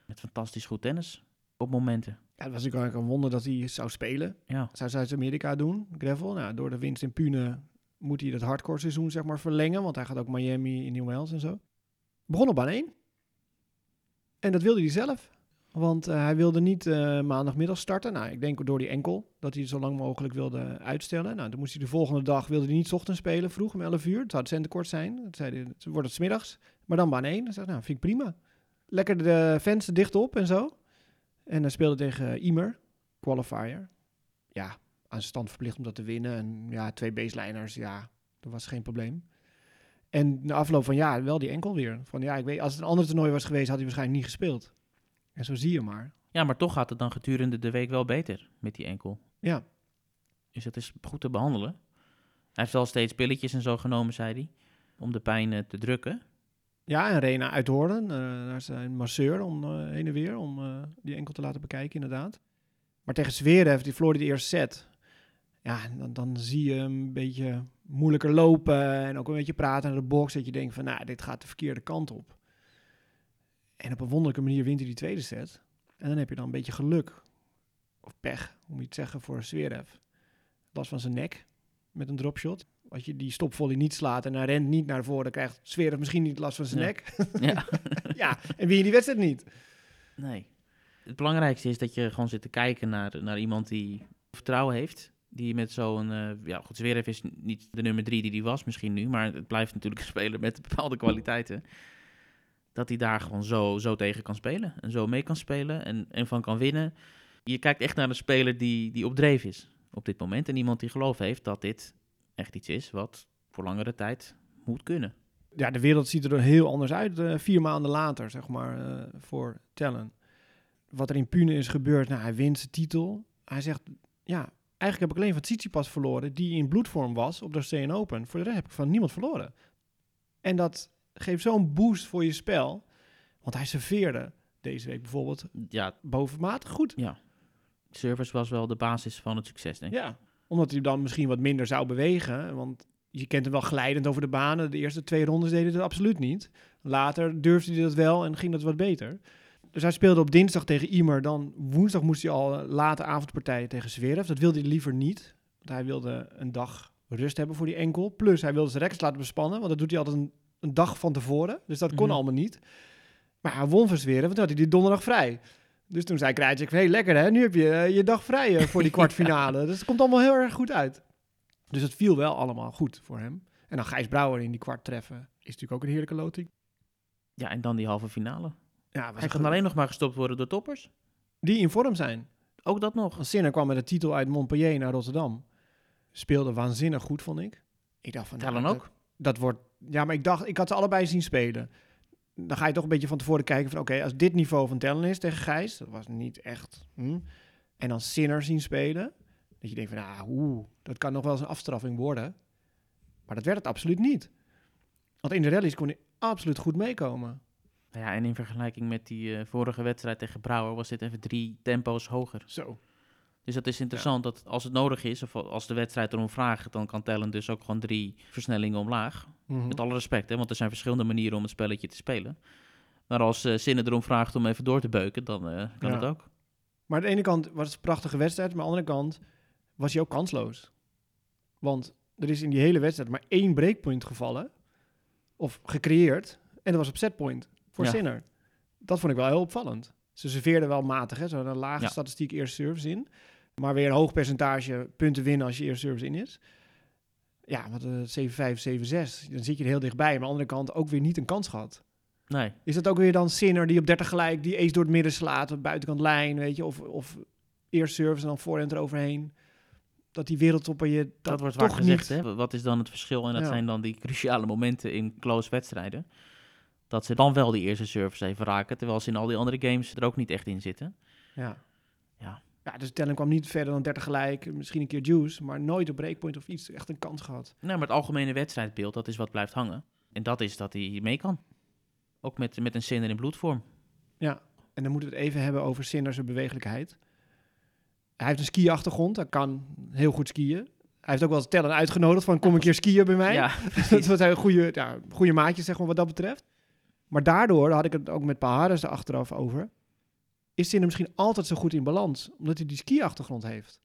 [0.05, 1.23] Met fantastisch goed tennis.
[1.57, 2.11] Op momenten.
[2.11, 4.35] Ja, het was natuurlijk eigenlijk een wonder dat hij zou spelen.
[4.47, 6.33] Ja, Zou Zuid-Amerika doen, gravel.
[6.33, 7.59] Nou, door de winst in Pune
[7.97, 9.83] moet hij het hardcore seizoen zeg maar verlengen.
[9.83, 11.59] Want hij gaat ook Miami in New Wales en zo.
[12.25, 12.93] Begon op baan 1.
[14.39, 15.29] En dat wilde hij zelf.
[15.79, 18.13] Want eh, hij wilde niet eh, maandagmiddag starten.
[18.13, 19.31] Nou, ik denk door die enkel.
[19.39, 21.35] Dat hij het zo lang mogelijk wilde uitstellen.
[21.35, 24.05] Nou, toen moest hij de volgende dag, wilde hij niet ochtends spelen, vroeg om 11
[24.05, 24.19] uur.
[24.19, 25.15] Het zou het centenkort zijn.
[25.23, 26.59] Dat zei het wordt het 's middags.
[26.85, 27.43] Maar dan baan 1.
[27.43, 28.35] Dan zei nou, vind ik prima.
[28.85, 30.77] Lekker de venster dicht op en zo.
[31.43, 32.79] En hij speelde tegen Imer,
[33.19, 33.89] qualifier.
[34.51, 36.37] Ja, aan zijn stand verplicht om dat te winnen.
[36.37, 39.23] En ja, twee baseliners, ja, dat was geen probleem.
[40.09, 41.99] En na afloop van ja, wel die enkel weer.
[42.03, 44.27] Van ja, ik weet, als het een ander toernooi was geweest, had hij waarschijnlijk niet
[44.27, 44.73] gespeeld.
[45.33, 46.13] En zo zie je maar.
[46.31, 49.19] ja maar toch gaat het dan gedurende de week wel beter met die enkel.
[49.39, 49.63] Ja,
[50.51, 51.69] Dus dat is goed te behandelen.
[52.53, 54.49] Hij heeft wel steeds pilletjes en zo genomen, zei hij.
[54.97, 56.21] Om de pijn eh, te drukken.
[56.85, 60.85] ja en Rena uit Hoorn, eh naar zijn masseur om eh, heen en weer, om
[61.01, 62.39] die enkel te laten bekijken inderdaad.
[63.03, 64.87] Maar tegen Zverev, die verloor de eerste set.
[65.61, 69.91] Ja, dan, dan zie je hem een beetje moeilijker lopen en ook een beetje praten
[69.91, 70.33] naar de box.
[70.33, 72.37] Dat je denkt van, nou, dit gaat de verkeerde kant op.
[73.79, 75.61] En op een wonderlijke manier wint hij die tweede set.
[75.97, 77.21] En dan heb je dan een beetje geluk.
[78.01, 79.89] Of pech, hoe moet je het zeggen, voor Zverev.
[80.71, 81.45] Last van zijn nek
[81.91, 82.65] met een dropshot.
[82.89, 86.23] Als je die stopvolley niet slaat en hij rent niet naar voren, krijgt Zverev misschien
[86.23, 86.85] niet last van zijn Ja.
[86.85, 87.03] nek.
[87.41, 87.65] Ja,
[88.23, 89.43] ja, en win je die wedstrijd niet.
[90.15, 90.45] nee.
[91.03, 95.11] Het belangrijkste is dat je gewoon zit te kijken naar, naar iemand die vertrouwen heeft.
[95.29, 96.11] Die met zo'n...
[96.11, 99.07] eh ja, goed, Zverev is niet de nummer drie die hij was misschien nu.
[99.07, 101.63] Maar het blijft natuurlijk een speler met bepaalde kwaliteiten.
[102.79, 104.73] Dat hij daar gewoon zo, zo tegen kan spelen.
[104.79, 106.93] En zo mee kan spelen en, en van kan winnen.
[107.43, 110.49] Je kijkt echt naar een speler die, die op dreef is op dit moment.
[110.49, 111.95] En iemand die geloof heeft dat dit
[112.35, 115.13] echt iets is wat voor langere tijd moet kunnen.
[115.55, 119.07] Ja, de wereld ziet er heel anders uit eh, vier maanden later, zeg maar, eh,
[119.17, 120.13] voor Tellen.
[120.89, 123.25] Wat er in Pune is gebeurd, nou, hij wint zijn titel.
[123.45, 123.81] Hij zegt,
[124.23, 127.91] ja, eigenlijk heb ik alleen van Tsitsipas verloren, die in bloedvorm was op de Australian
[127.91, 128.27] Open.
[128.27, 129.53] Voor de rest heb ik van niemand verloren.
[130.41, 130.89] En dat
[131.21, 132.85] geeft zo'n boost voor je spel.
[133.41, 136.93] Want hij serveerde deze week bijvoorbeeld Ja, bovenmatig goed.
[137.91, 139.97] service was wel de basis van het succes, denk ik.
[139.99, 142.55] Ja, omdat hij dan misschien wat minder zou bewegen.
[142.55, 144.71] Want je kent hem wel glijdend over de banen.
[144.71, 146.49] De eerste twee rondes hij dat absoluut niet.
[146.81, 149.19] Later durfde hij dat wel en ging dat wat beter.
[149.71, 151.21] Dus hij speelde op dinsdag tegen Imer.
[151.21, 154.27] Dan woensdag moest hij al een late avondpartij tegen Zverev.
[154.27, 155.35] Dat wilde hij liever niet.
[155.57, 158.09] Want hij wilde een dag rust hebben voor die enkel.
[158.09, 159.57] Plus hij wilde zijn rekkers laten bespannen.
[159.57, 161.59] Want dat doet hij altijd een, een dag van tevoren.
[161.67, 162.15] Dus dat kon Mhm.
[162.15, 162.59] allemaal niet.
[163.41, 165.39] Maar hij won Zverev, want toen had hij die donderdag vrij.
[165.87, 168.65] Dus toen zei Krajicek, hey, lekker hè, nu heb je eh, je dag vrij eh,
[168.67, 169.65] voor die kwartfinale.
[169.65, 171.01] Dus het komt allemaal heel erg goed uit.
[171.67, 173.43] Dus het viel wel allemaal goed voor hem.
[173.67, 176.49] En dan Gijs Brouwer in die kwart treffen is natuurlijk ook een heerlijke loting.
[177.33, 178.51] Ja, en dan die halve finale.
[178.91, 180.89] Ja, was Hij kan alleen nog maar gestopt worden door toppers.
[181.39, 182.27] Die in vorm zijn.
[182.63, 183.17] Ook dat nog.
[183.21, 185.45] Sinner kwam met de titel uit Montpellier naar Rotterdam.
[186.11, 187.63] Speelde waanzinnig goed, vond ik.
[188.01, 188.37] Ik dacht van...
[188.37, 188.91] nou, Tellen dat- ook.
[189.21, 189.59] Dat wordt...
[189.89, 191.69] Ja, maar ik dacht, ik had ze allebei zien spelen.
[192.35, 193.79] Dan ga je toch een beetje van tevoren kijken van...
[193.79, 195.77] Oké, als dit niveau van Tellen is tegen Gijs...
[195.77, 196.85] Dat was niet echt...
[196.93, 197.19] Hm,
[197.77, 199.13] en dan Sinner zien spelen...
[199.59, 202.35] Dat je denkt van, nou, oeh, dat kan nog wel eens een afstraffing worden.
[203.25, 204.29] Maar dat werd het absoluut niet.
[205.19, 207.41] Want in de rallies kon hij absoluut goed meekomen.
[207.91, 211.19] Nou Ja, en in vergelijking met die eh, vorige wedstrijd tegen Brouwer was dit even
[211.19, 212.43] drie tempo's hoger.
[212.45, 212.79] Zo.
[213.43, 216.71] Dus dat is interessant dat als het nodig is, of als de wedstrijd erom vraagt,
[216.71, 219.27] dan kan Tellen dus ook gewoon drie versnellingen omlaag.
[219.45, 219.67] Mhm.
[219.67, 222.37] Met alle respect, hè, want er zijn verschillende manieren om het spelletje te spelen.
[223.07, 225.95] Maar als uh, Zinnen erom vraagt om even door te beuken, dan eh, kan Ja.
[225.95, 226.29] het ook.
[226.85, 229.19] Maar aan de ene kant was het een prachtige wedstrijd, maar aan de andere kant
[229.75, 230.71] was hij ook kansloos.
[231.59, 234.51] Want er is in die hele wedstrijd maar één breakpoint gevallen,
[235.35, 237.91] of gecreëerd, en dat was op setpoint voor Ja.
[237.91, 238.23] Sinner.
[238.77, 239.93] Dat vond ik wel heel opvallend.
[240.19, 241.27] Ze serveerden wel matig, hè?
[241.27, 241.89] ze hadden een lage Ja.
[241.89, 243.07] statistiek eerste service in,
[243.55, 246.39] maar weer een hoog percentage punten winnen als je eerste service in is.
[247.43, 250.05] Ja, eh 7-5, 7-6, dan zit je er heel dichtbij.
[250.05, 251.83] Maar aan de andere kant ook weer niet een kans gehad.
[252.27, 254.91] Nee, Is dat ook weer dan Sinner die op 30 gelijk die ace door het
[254.91, 256.65] midden slaat, op buitenkant lijn, weet je?
[256.65, 257.17] Of, of
[257.69, 259.33] eerst service en dan voorhand eroverheen.
[260.11, 262.09] Dat die wereldtopper je dat, dat, wordt toch vaak gezegd.
[262.09, 262.19] niet...
[262.23, 262.35] Hè?
[262.35, 263.27] Wat is dan het verschil?
[263.27, 263.47] En dat Ja.
[263.47, 266.05] zijn dan die cruciale momenten in close wedstrijden.
[266.89, 269.57] Dat ze dan wel die eerste service even raken, terwijl ze in al die andere
[269.59, 270.95] games er ook niet echt in zitten.
[271.35, 271.57] Ja.
[272.17, 272.41] Ja.
[272.63, 274.53] Ja, dus Tellen kwam niet verder dan 30 gelijk.
[274.53, 277.55] Misschien een keer juice, maar nooit op breakpoint of iets echt een kans gehad.
[277.59, 279.83] Nee, maar het algemene wedstrijdbeeld, dat is wat blijft hangen.
[280.11, 281.39] En dat is dat hij mee kan.
[282.21, 283.63] Ook met, met een Sinner in bloedvorm.
[284.17, 284.41] Ja.
[284.73, 286.97] En dan moeten we het even hebben over Sinner zijn bewegelijkheid.
[288.15, 289.15] Hij heeft een ski-achtergrond.
[289.15, 290.67] Hij kan heel goed skiën.
[290.99, 293.33] Hij heeft ook wel eens Tellen uitgenodigd van kom een keer skiën bij mij.
[293.33, 293.51] Ja,
[293.89, 296.45] dat was een goede, ja, goede maatjes, zeg maar, wat dat betreft.
[297.09, 299.69] Maar daardoor, daar had ik het ook met Pahares er achteraf over,
[300.53, 303.81] is Sinner misschien altijd zo goed in balans, omdat hij die ski-achtergrond heeft.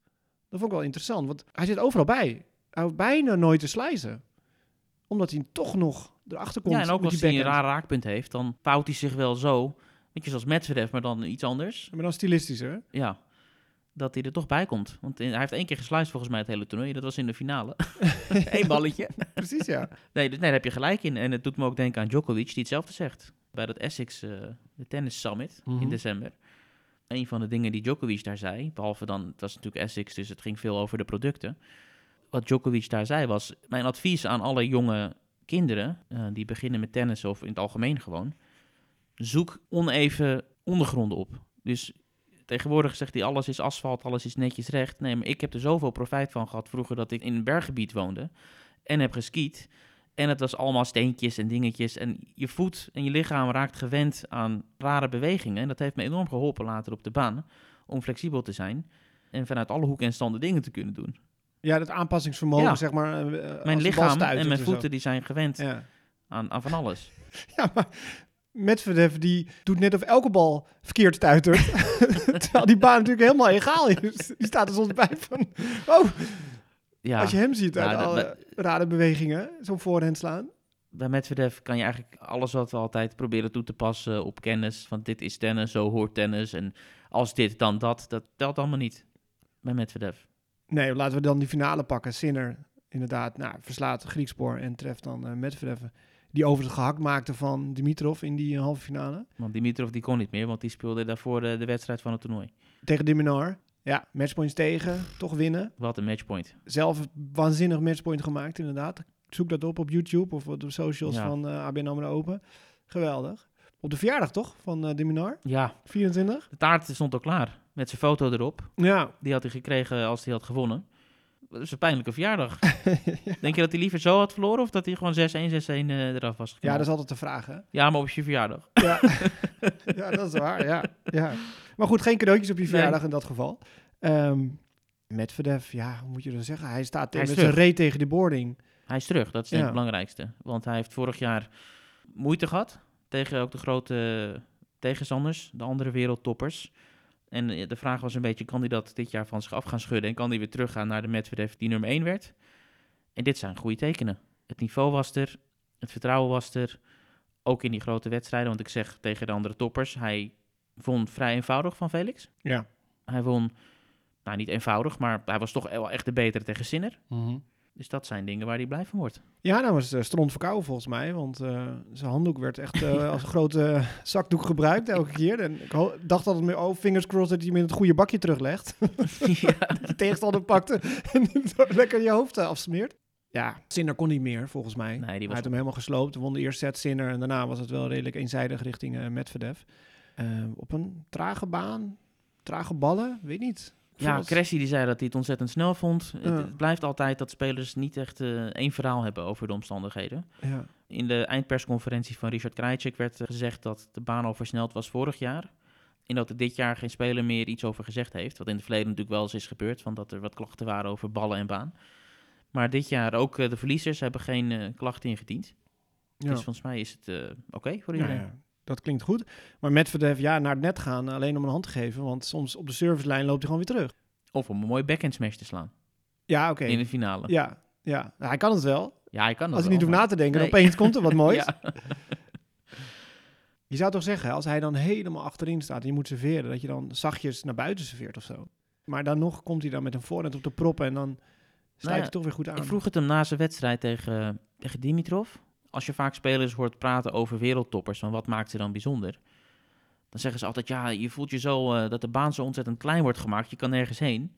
[0.49, 2.45] Dat vond ik wel interessant, want hij zit overal bij.
[2.71, 4.23] Hij hoeft bijna nooit te slijzen.
[5.07, 8.31] Omdat hij toch nog erachter komt ja en ook als hij een raar raakpunt heeft,
[8.31, 9.77] dan vouwt hij zich wel zo.
[10.13, 11.91] Weet je, zoals Medvedev, maar dan iets anders.
[11.91, 12.83] Maar dan stilistischer.
[12.91, 13.19] Ja,
[13.97, 14.99] dat hij er toch bij komt.
[15.01, 16.93] Want hij heeft één keer gesluist volgens mij het hele toernooi.
[16.93, 17.77] Dat was in de finale.
[18.59, 19.09] Eén balletje.
[19.35, 19.89] Precies, ja.
[20.13, 21.17] Nee, dus- nee, daar heb je gelijk in.
[21.17, 23.33] En het doet me ook denken aan Djokovic, die hetzelfde zegt.
[23.53, 24.31] Bij dat Essex, eh,
[24.75, 25.83] de tennis summit Mhm.
[25.83, 26.33] in december.
[27.09, 30.29] Een van de dingen die Djokovic daar zei, behalve dan, het was natuurlijk Essex, dus
[30.29, 31.59] het ging veel over de producten.
[32.31, 36.93] Wat Djokovic daar zei was, mijn advies aan alle jonge kinderen, eh, die beginnen met
[36.93, 38.35] tennis of in het algemeen gewoon,
[39.15, 41.29] zoek oneven ondergronden op.
[41.63, 41.93] Dus
[42.45, 45.01] tegenwoordig zegt hij, alles is asfalt, alles is netjes recht.
[45.01, 47.93] Nee, maar ik heb er zoveel profijt van gehad vroeger dat ik in een berggebied
[47.93, 48.31] woonde
[48.83, 49.69] en heb geskiet.
[50.15, 51.97] En het was allemaal steentjes en dingetjes.
[51.97, 55.63] En je voet en je lichaam raakt gewend aan rare bewegingen.
[55.63, 57.47] En dat heeft me enorm geholpen later op de baan.
[57.87, 58.91] Om flexibel te zijn.
[59.31, 61.17] En vanuit alle hoeken en standen dingen te kunnen doen.
[61.61, 62.75] Ja, dat aanpassingsvermogen, Ja.
[62.75, 63.33] zeg maar.
[63.35, 65.85] eh, Mijn lichaam en mijn voeten die zijn gewend Ja.
[66.29, 67.11] aan, aan van alles.
[67.57, 67.87] Ja, maar
[68.55, 71.65] Medvedev die doet net of elke bal verkeerd stuitert.
[72.43, 74.27] Terwijl die baan natuurlijk helemaal egaal is.
[74.39, 75.47] Die staat er soms bij van...
[75.87, 76.05] Oh,
[77.01, 80.49] Ja, Als je hem ziet uit Nou, dat- alle rare bewegingen, zo'n voorhand slaan.
[80.89, 84.87] bij Medvedev kan je eigenlijk alles wat we altijd proberen toe te passen op kennis.
[84.87, 86.53] Van dit is tennis, zo hoort tennis.
[86.53, 86.75] En
[87.09, 88.05] als dit, dan dat.
[88.09, 89.07] Dat telt allemaal niet
[89.61, 90.17] bij Medvedev.
[90.67, 92.15] Nee, laten we dan die finale pakken.
[92.15, 92.57] Sinner,
[92.89, 95.79] inderdaad, nou, verslaat Griekspoor en treft dan eh Medvedev.
[96.35, 99.27] Die overigens gehakt maakte van Dimitrov in die eh, halve finale.
[99.37, 102.21] Want Dimitrov die kon niet meer, want die speelde daarvoor de, de wedstrijd van het
[102.21, 102.53] toernooi.
[102.85, 103.59] Tegen Diminar.
[103.83, 105.73] Ja, matchpoints tegen, toch winnen.
[105.77, 106.55] Wat een matchpoint.
[106.65, 109.03] Zelf een waanzinnig matchpoint gemaakt, inderdaad.
[109.29, 111.27] Zoek dat op op YouTube of op de socials Ja.
[111.29, 112.43] van eh ABN AMRO Open.
[112.87, 113.49] Geweldig.
[113.81, 115.39] Op de verjaardag toch, van eh Diminar?
[115.43, 116.49] Ja, 24?
[116.51, 117.59] de taart stond al klaar.
[117.73, 118.71] Met zijn foto erop.
[118.75, 119.11] Ja.
[119.21, 120.87] Die had hij gekregen als hij had gewonnen.
[121.49, 122.59] Dat is een pijnlijke verjaardag.
[123.41, 125.27] Denk je dat hij liever zo had verloren of dat hij gewoon 6-1, 6-1
[125.67, 126.77] eh, eraf was ja, gekomen?
[126.77, 127.57] dat is altijd de vraag, hè?
[127.71, 128.69] ja, maar op je verjaardag.
[128.83, 129.01] Ja,
[129.97, 130.65] ja dat is waar.
[130.67, 131.33] Ja, ja.
[131.77, 133.59] Maar goed, geen cadeautjes op je verjaardag in dat geval.
[133.99, 134.47] Ehm
[135.07, 136.69] Medvedev, ja, hoe moet je dat zeggen?
[136.69, 138.59] Hij staat Hij met zijn reet tegen de boarding.
[138.85, 139.59] Hij is terug, dat is Ja.
[139.59, 140.33] het belangrijkste.
[140.43, 141.49] Want hij heeft vorig jaar
[142.15, 142.79] moeite gehad
[143.09, 144.43] tegen ook de grote
[144.79, 146.73] tegenstanders, de andere wereldtoppers.
[147.35, 149.65] En eh, de vraag was een beetje, kan hij dat dit jaar van zich af
[149.65, 150.11] gaan schudden?
[150.11, 152.35] En kan hij weer teruggaan naar de Medvedev die nummer 1 werd?
[153.13, 154.19] En dit zijn goede tekenen.
[154.47, 155.37] Het niveau was er,
[155.79, 156.79] het vertrouwen was er.
[157.43, 160.33] Ook in die grote wedstrijden, want ik zeg tegen de andere toppers, hij
[160.75, 162.31] won vrij eenvoudig van Felix.
[162.39, 162.67] Ja.
[163.05, 163.53] Hij won,
[164.23, 166.99] nou niet eenvoudig, maar hij was toch wel echt de betere tegen Sinner.
[167.09, 167.39] Mhm.
[167.75, 169.21] Dus dat zijn dingen waar hij blij van wordt.
[169.41, 173.11] Ja, nou was uh, stront verkouden volgens mij, want eh, zijn handdoek werd echt eh,
[173.13, 175.41] als een grote zakdoek gebruikt elke keer.
[175.41, 178.19] En ik dacht altijd meer, oh, fingers crossed dat hij hem in het goede bakje
[178.19, 178.77] teruglegt.
[179.41, 179.57] ja,
[179.87, 180.81] de tegenstander pakte
[181.13, 181.29] en
[181.69, 182.95] lekker je hoofd eh, afsmeert.
[183.35, 184.99] Ja, Sinner kon niet meer, volgens mij.
[184.99, 186.15] Nee, die Hij had hem helemaal gesloopt.
[186.15, 189.61] Won de eerste set Sinner en daarna was het wel redelijk eenzijdig richting eh, Medvedev.
[190.15, 191.97] Eh, op een trage baan,
[192.43, 193.75] trage ballen, weet niet.
[193.97, 196.13] Ja, Cressy die zei dat hij het ontzettend snel vond.
[196.13, 196.31] Het- Ja.
[196.37, 200.27] Het, blijft altijd dat spelers niet echt eh, één verhaal hebben over de omstandigheden.
[200.41, 200.65] Ja.
[200.87, 204.91] In de eindpersconferentie van Richard Krajicek werd eh, gezegd dat de baan al versneld was
[204.91, 205.51] vorig jaar.
[206.07, 208.39] En dat er dit jaar geen speler meer iets over gezegd heeft.
[208.39, 210.91] Wat in het verleden natuurlijk wel eens is gebeurd, van dat er wat klachten waren
[210.91, 211.75] over ballen en baan.
[212.51, 215.55] Maar dit jaar ook eh, de verliezers hebben geen eh, klachten ingediend.
[216.17, 216.31] Ja.
[216.31, 218.43] Dus volgens mij is het eh, oké voor Ja, iedereen.
[218.65, 219.25] Dat klinkt goed.
[219.61, 222.03] Maar Medvedev, ja, naar het net gaan, alleen om een hand te geven.
[222.05, 223.93] Want soms op de servicelijn loopt hij gewoon weer terug.
[224.33, 225.73] Of om een mooie backhand smash te slaan
[226.25, 226.65] Ja, oké.
[226.65, 227.25] in de finale.
[227.29, 229.03] Ja, ja, hij kan het wel.
[229.11, 230.49] Ja, hij kan dat Als hij niet wel, hoeft maar- na te denken, Nee.
[230.49, 231.37] opeens komt er wat moois.
[231.45, 231.61] Ja.
[233.67, 236.61] Je zou toch zeggen, als hij dan helemaal achterin staat en je moet serveren, dat
[236.61, 238.49] je dan zachtjes naar buiten serveert of zo.
[238.85, 241.21] Maar dan nog komt hij dan met een voorhand op de proppen en dan sluit
[241.83, 242.57] Nou ja, hij toch weer goed aan.
[242.57, 245.29] Ik vroeg het hem na zijn wedstrijd tegen, tegen Dimitrov.
[245.75, 249.19] Als je vaak spelers hoort praten over wereldtoppers, van wat maakt ze dan bijzonder?
[250.09, 252.79] Dan zeggen ze altijd, ja, je voelt je zo eh, dat de baan zo ontzettend
[252.79, 253.51] klein wordt gemaakt.
[253.51, 254.33] Je kan nergens heen.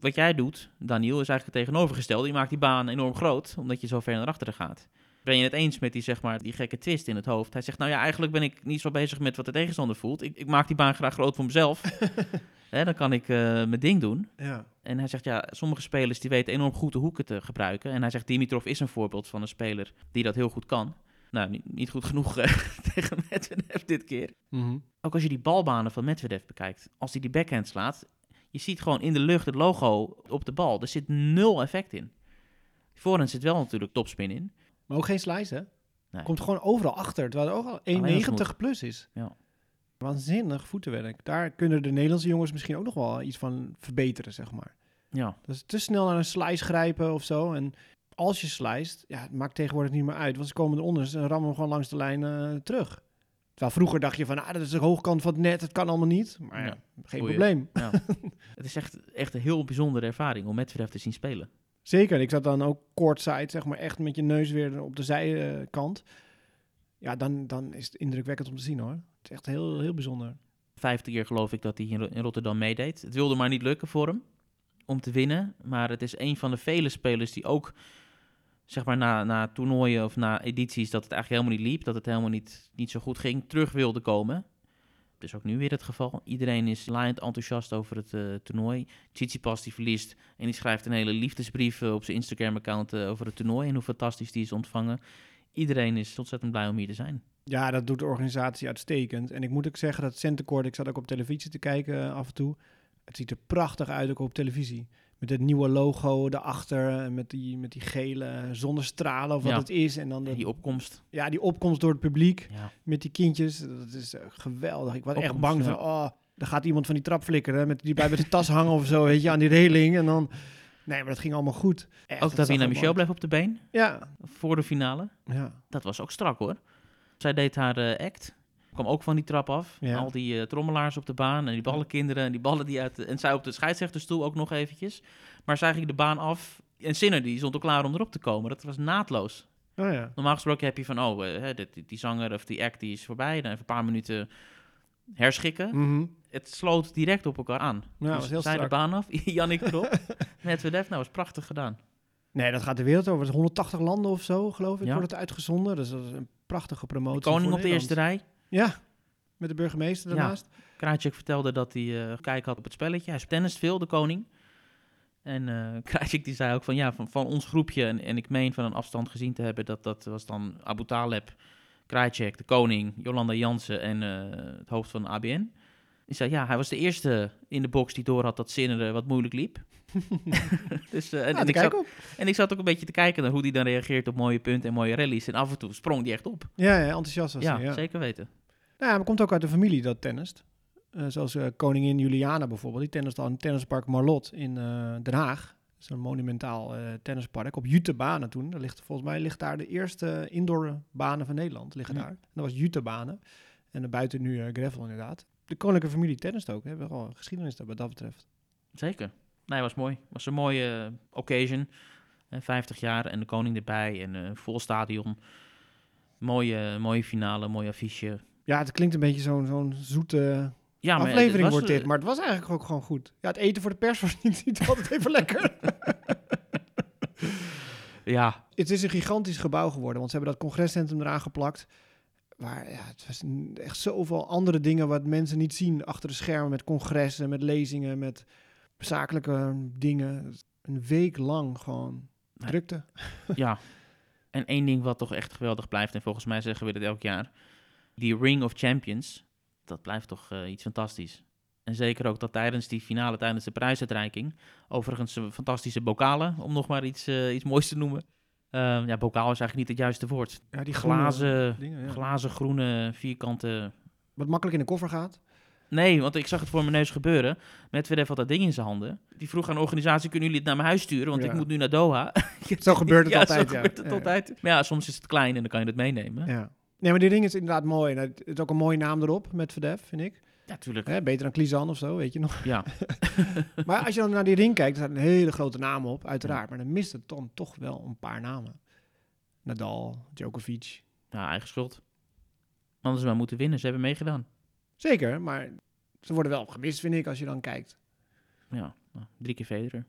[0.00, 2.26] Wat jij doet, Daniel, is eigenlijk het tegenovergestelde.
[2.26, 4.88] Je maakt die baan enorm groot, omdat je zo ver naar achteren gaat.
[5.22, 7.52] Ben je het eens met die, zeg maar, die gekke twist in het hoofd?
[7.52, 10.22] Hij zegt, nou ja, eigenlijk ben ik niet zo bezig met wat de tegenstander voelt.
[10.22, 11.80] Ik, ik maak die baan graag groot voor mezelf.
[12.72, 14.28] Hè, dan kan ik eh, mijn ding doen.
[14.36, 17.92] Ja, En hij zegt, ja, sommige spelers die weten enorm goed de hoeken te gebruiken.
[17.92, 20.94] En hij zegt, Dimitrov is een voorbeeld van een speler die dat heel goed kan.
[21.30, 24.32] Nou, niet, niet goed genoeg eh, tegen Medvedev dit keer.
[24.48, 24.78] Mhm.
[25.00, 26.90] Ook als je die balbanen van Medvedev bekijkt.
[26.98, 28.06] Als hij die backhand slaat,
[28.50, 30.80] je ziet gewoon in de lucht het logo op de bal.
[30.80, 32.12] Er zit nul effect in.
[32.94, 34.52] Voorhand zit wel natuurlijk topspin in.
[34.86, 35.60] maar ook geen slice, hè?
[36.10, 36.22] Nee.
[36.22, 39.08] Komt gewoon overal achter, terwijl er ook al Alleen 1,90 plus is.
[39.14, 39.36] Ja.
[40.02, 41.24] Waanzinnig voetenwerk.
[41.24, 44.74] Daar kunnen de Nederlandse jongens misschien ook nog wel iets van verbeteren, zeg maar.
[45.10, 47.52] Ja, Dat is te snel naar een slice grijpen of zo.
[47.52, 47.72] En
[48.14, 50.36] als je sliced, ja, het maakt tegenwoordig niet meer uit.
[50.36, 53.02] Want ze komen eronder en rammen hem gewoon langs de lijn eh, terug.
[53.50, 55.88] Terwijl vroeger dacht je van, ah, dat is de hoogkant van het net, het kan
[55.88, 56.38] allemaal niet.
[56.40, 57.68] Maar ja, geen probleem.
[57.72, 57.90] ja.
[58.56, 61.48] het is echt, echt een heel bijzondere ervaring om Medvedev te zien spelen.
[61.82, 65.02] Zeker, ik zat dan ook courtside, zeg maar, echt met je neus weer op de
[65.02, 66.02] zijkant.
[67.02, 68.90] Ja, dan, dan is het indrukwekkend om te zien hoor.
[68.90, 70.36] Het is echt heel, heel bijzonder.
[70.74, 73.02] Vijfde keer geloof ik dat hij in Ro- in Rotterdam meedeed.
[73.02, 74.22] Het wilde maar niet lukken voor hem
[74.86, 75.54] om te winnen.
[75.62, 77.72] Maar het is een van de vele spelers die ook,
[78.64, 81.94] zeg maar, na, na toernooien of na edities dat het eigenlijk helemaal niet liep, dat
[81.94, 84.44] het helemaal niet, niet zo goed ging, terug wilde komen.
[85.18, 86.20] Dat is ook nu weer het geval.
[86.24, 88.86] Iedereen is laaiend enthousiast over het eh, toernooi.
[89.12, 93.26] Tsitsipas die verliest en die schrijft een hele liefdesbrief eh, op zijn Instagram-account eh, over
[93.26, 95.00] het toernooi en hoe fantastisch die is ontvangen.
[95.52, 97.22] Iedereen is ontzettend blij om hier te zijn.
[97.44, 99.30] Ja, dat doet de organisatie uitstekend.
[99.30, 102.14] En ik moet ook zeggen dat Centercourt, ik zat ook op televisie te kijken eh,
[102.14, 102.56] af en toe.
[103.04, 104.86] Het ziet er prachtig uit ook op televisie.
[105.18, 109.58] Met het nieuwe logo erachter en met die, met die gele zonnestralen of wat Ja.
[109.58, 109.96] het is.
[109.96, 111.02] En dan de, die opkomst.
[111.10, 112.70] ja, die opkomst door het publiek Ja.
[112.82, 113.58] met die kindjes.
[113.58, 114.94] Dat is eh, geweldig.
[114.94, 115.64] Ik was echt bang ja.
[115.64, 117.66] van, oh, er gaat iemand van die trap flikkeren.
[117.68, 119.96] Met, die bij met de tas hangen of zo, weet je, aan die reling.
[119.96, 120.30] En dan
[120.84, 121.88] Nee, maar dat ging allemaal goed.
[122.06, 123.60] Echt, Ook dat Davina Michel bleef op de been.
[123.70, 125.08] Ja, voor de finale.
[125.24, 125.52] ja.
[125.68, 126.56] Dat was ook strak hoor.
[127.18, 128.34] Zij deed haar eh, act.
[128.72, 129.76] Kwam ook van die trap af.
[129.80, 129.96] Ja.
[129.96, 132.96] Al die eh, trommelaars op de baan en die ballenkinderen en die ballen die uit...
[132.96, 135.02] de- en zij op de scheidsrechterstoel ook nog eventjes.
[135.44, 138.18] Maar zij ging de baan af en Sinner die stond al klaar om erop te
[138.18, 138.50] komen.
[138.50, 139.46] Dat was naadloos.
[139.76, 140.12] Oh ja.
[140.14, 143.04] Normaal gesproken heb je van, oh, eh, die, die zanger of die act die is
[143.04, 143.34] voorbij.
[143.40, 144.28] Dan even een paar minuten
[145.14, 145.68] herschikken.
[145.78, 146.06] Mhm.
[146.32, 147.84] Het sloot direct op elkaar aan.
[147.98, 149.98] Ja, dus heel zij de baan af, Jannik erop.
[150.42, 151.78] Medvedev, nou, was prachtig gedaan.
[152.30, 153.18] Nee, dat gaat de wereld over.
[153.18, 154.92] Het is 180 landen of zo, geloof ik, Ja.
[154.94, 155.76] wordt het uitgezonden.
[155.76, 157.20] Dus dat is een prachtige promotie.
[157.20, 158.20] De koning op de eerste rij.
[158.48, 158.74] Ja,
[159.36, 160.16] met de burgemeester Ja.
[160.16, 160.48] daarnaast.
[160.76, 163.10] Krajcek vertelde dat hij eh kijk had op het spelletje.
[163.10, 164.26] Hij tennist veel, de koning.
[165.22, 165.44] En
[165.84, 168.64] Krajcek die zei ook van ja, van, van ons groepje, en, en ik meen van
[168.64, 171.34] een afstand gezien te hebben, dat dat was dan Abu Taleb,
[171.86, 175.52] Krajcek, de koning, Jolanda Jansen en eh, het hoofd van ABN.
[176.12, 178.86] Die zei ja, hij was de eerste in de box die door had dat Sinner
[178.86, 179.58] eh, wat moeilijk liep.
[180.90, 181.86] dus, eh, en, Ja, en ik zat, op.
[182.16, 184.38] en ik zat ook een beetje te kijken naar hoe hij dan reageert op mooie
[184.40, 185.28] punten en mooie rallies.
[185.28, 186.48] En af en toe sprong hij echt op.
[186.54, 187.72] Ja, ja, enthousiast was Ja, hij, ja.
[187.72, 188.28] zeker weten.
[188.78, 190.44] Nou ja, maar komt ook uit de familie dat tennist.
[190.90, 192.82] Eh, zoals koningin Juliana bijvoorbeeld.
[192.82, 194.54] Die tennist al in tennispark Marlot in
[195.02, 195.56] Den Haag.
[195.86, 197.56] Een monumentaal tennispark.
[197.56, 198.50] Op Jutebanen toen.
[198.50, 201.74] Daar ligt, volgens mij ligt daar de eerste indoor banen van Nederland.
[201.74, 202.00] Liggen Hm.
[202.00, 202.10] daar.
[202.10, 203.20] En dat was Jutebanen.
[203.70, 205.26] En buiten nu gravel inderdaad.
[205.52, 206.62] De koninklijke familie tennist ook.
[206.62, 208.28] We hebben een geschiedenis daar wat dat betreft.
[208.74, 209.10] Zeker.
[209.46, 209.98] Nee, was mooi.
[210.08, 211.68] was een mooie eh, occasion.
[212.28, 215.18] Eh, 50 jaar en de koning erbij en een vol stadion.
[216.18, 218.18] Mooie, mooie finale, mooi affiche.
[218.44, 221.80] Ja, het klinkt een beetje zo'n zo'n zoete Ja, maar aflevering wordt dit.
[221.80, 223.12] eh, Maar het was eigenlijk ook gewoon goed.
[223.20, 225.50] Ja, het eten voor de pers was niet, niet altijd even lekker.
[228.04, 231.66] Ja, Het is een gigantisch gebouw geworden, want ze hebben dat congrescentrum eraan geplakt.
[232.36, 233.22] Waar ja, het was
[233.54, 236.50] echt zoveel andere dingen wat mensen niet zien achter de schermen.
[236.50, 238.24] Met congressen, met lezingen, met
[238.78, 240.34] zakelijke dingen.
[240.62, 242.50] Een week lang gewoon Nee.
[242.50, 242.84] drukte.
[243.34, 243.58] ja.
[244.30, 247.02] En één ding wat toch echt geweldig blijft, en volgens mij zeggen we dit elk
[247.02, 247.30] jaar.
[247.94, 249.24] Die Ring of Champions,
[249.64, 251.22] dat blijft toch eh, iets fantastisch.
[251.64, 254.34] En zeker ook dat tijdens die finale, tijdens de prijsuitreiking.
[254.68, 258.04] Overigens eh, fantastische bokalen, om nog maar iets, eh, iets moois te noemen.
[258.52, 260.40] Eh, ja, bokaal is eigenlijk niet het juiste woord.
[260.50, 261.88] Ja, die groene Glazen, dingen, ja.
[261.90, 263.70] glazen, groene, vierkante
[264.14, 265.20] Wat makkelijk in de koffer gaat.
[265.68, 267.38] Nee, want ik zag het voor mijn neus gebeuren.
[267.70, 269.00] Medvedev had dat ding in zijn handen.
[269.16, 271.08] Die vroeg aan de organisatie, kunnen jullie het naar mijn huis sturen?
[271.10, 271.30] Want Ja.
[271.30, 272.12] ik moet nu naar Doha.
[272.60, 273.60] Zo gebeurt het ja, altijd, zo ja.
[273.60, 273.92] gebeurt het Ja.
[273.92, 274.34] altijd.
[274.42, 276.26] Maar ja, soms is het klein en dan kan je het meenemen.
[276.26, 276.50] Ja.
[276.78, 277.94] Nee, maar die ring is inderdaad mooi.
[277.94, 280.22] En het is ook een mooie naam erop, met Verdef, vind ik.
[280.58, 280.86] Tuurlijk.
[280.86, 282.44] Hè, beter dan Klizan of zo, weet je nog.
[282.44, 282.64] Ja,
[283.66, 286.48] Maar als je dan naar die ring kijkt, er staan hele grote namen op, uiteraard.
[286.48, 288.60] Maar dan mist het dan toch wel een paar namen.
[289.42, 290.82] Nadal, Djokovic.
[291.10, 291.82] ja, eigen schuld.
[292.80, 293.58] Anders maar moeten winnen.
[293.58, 294.26] Ze hebben meegedaan.
[294.76, 295.50] Zeker, maar
[296.00, 297.78] ze worden wel gemist, vind ik, als je dan kijkt.
[298.50, 299.86] Ja, nou, drie keer Federer.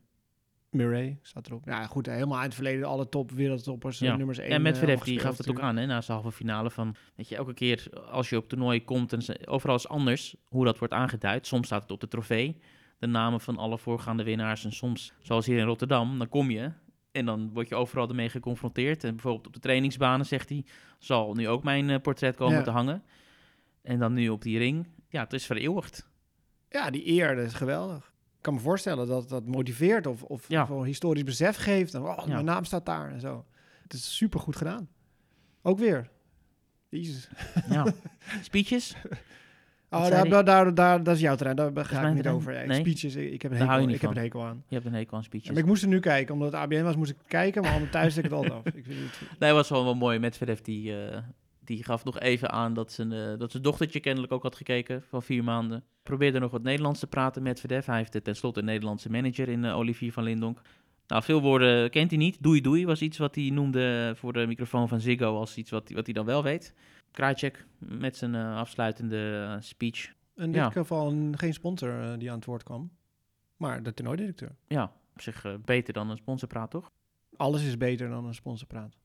[0.74, 1.64] Murray staat erop.
[1.64, 4.10] Ja, goed, helemaal uit het verleden, alle top wereldtoppers, Ja.
[4.12, 4.48] eh, nummers 1.
[4.50, 6.70] En Medvedev die gaf het ook aan hè, na zijn halve finale.
[6.70, 10.36] Van, weet je, elke keer als je op toernooi komt, en ze- overal is anders
[10.48, 11.46] hoe dat wordt aangeduid.
[11.46, 12.56] Soms staat het op de trofee,
[12.98, 14.64] de namen van alle voorgaande winnaars.
[14.64, 16.70] En soms, zoals hier in Rotterdam, dan kom je
[17.12, 19.04] en dan word je overal ermee geconfronteerd.
[19.04, 20.64] En bijvoorbeeld op de trainingsbanen, zegt hij,
[20.98, 22.62] zal nu ook mijn eh, portret komen Ja.
[22.62, 23.02] te hangen.
[23.82, 24.86] En dan nu op die ring.
[25.08, 26.08] Ja, het is vereeuwigd.
[26.70, 28.12] Ja, die eer, dat is geweldig.
[28.44, 30.66] Kan me voorstellen dat dat motiveert of, of, Ja.
[30.70, 31.94] of historisch besef geeft.
[31.94, 32.32] En, oh, Ja.
[32.32, 33.44] mijn naam staat daar en zo.
[33.82, 34.88] Het is super goed gedaan.
[35.62, 36.10] Ook weer.
[36.88, 37.28] Jezus.
[37.70, 37.86] Ja.
[38.42, 38.96] Speeches?
[39.90, 41.56] Oh, daar, daar, daar, daar, dat is jouw terrein.
[41.56, 42.36] Daar ga ik niet terrein.
[42.36, 42.66] over.
[42.66, 42.80] Nee?
[42.80, 44.64] Speeches, ik ik heb een hekel, ik heb een hekel aan.
[44.68, 45.46] Je hebt een hekel aan speeches.
[45.46, 46.34] Ja, maar ik moest er nu kijken.
[46.34, 47.62] Omdat het ABN was, moest ik kijken.
[47.62, 48.72] Maar anders thuis zet ik het altijd af.
[48.74, 50.18] Ik vind het, Nee, was wel wel mooi.
[50.18, 51.18] Medvedev die, eh,
[51.64, 55.02] die gaf nog even aan dat zijn, eh, dat zijn dochtertje kennelijk ook had gekeken
[55.02, 55.84] van vier maanden.
[56.02, 57.86] Probeerde nog wat Nederlands te praten met Medvedev.
[57.86, 60.60] Hij heeft tenslotte een Nederlandse manager in eh, Olivier van Lindonk.
[61.06, 62.42] Nou, veel woorden kent hij niet.
[62.42, 65.90] Doei doei was iets wat hij noemde voor de microfoon van Ziggo als iets wat,
[65.90, 66.74] wat hij dan wel weet.
[67.10, 70.12] Krajcek met zijn eh, afsluitende speech.
[70.36, 70.70] in dit Ja.
[70.70, 72.90] geval een, geen sponsor die aan het woord kwam.
[73.56, 74.56] Maar de toernooidirecteur.
[74.68, 76.90] Ja, op zich beter dan een sponsorpraat, toch?
[77.36, 78.96] Alles is beter dan een sponsorpraat.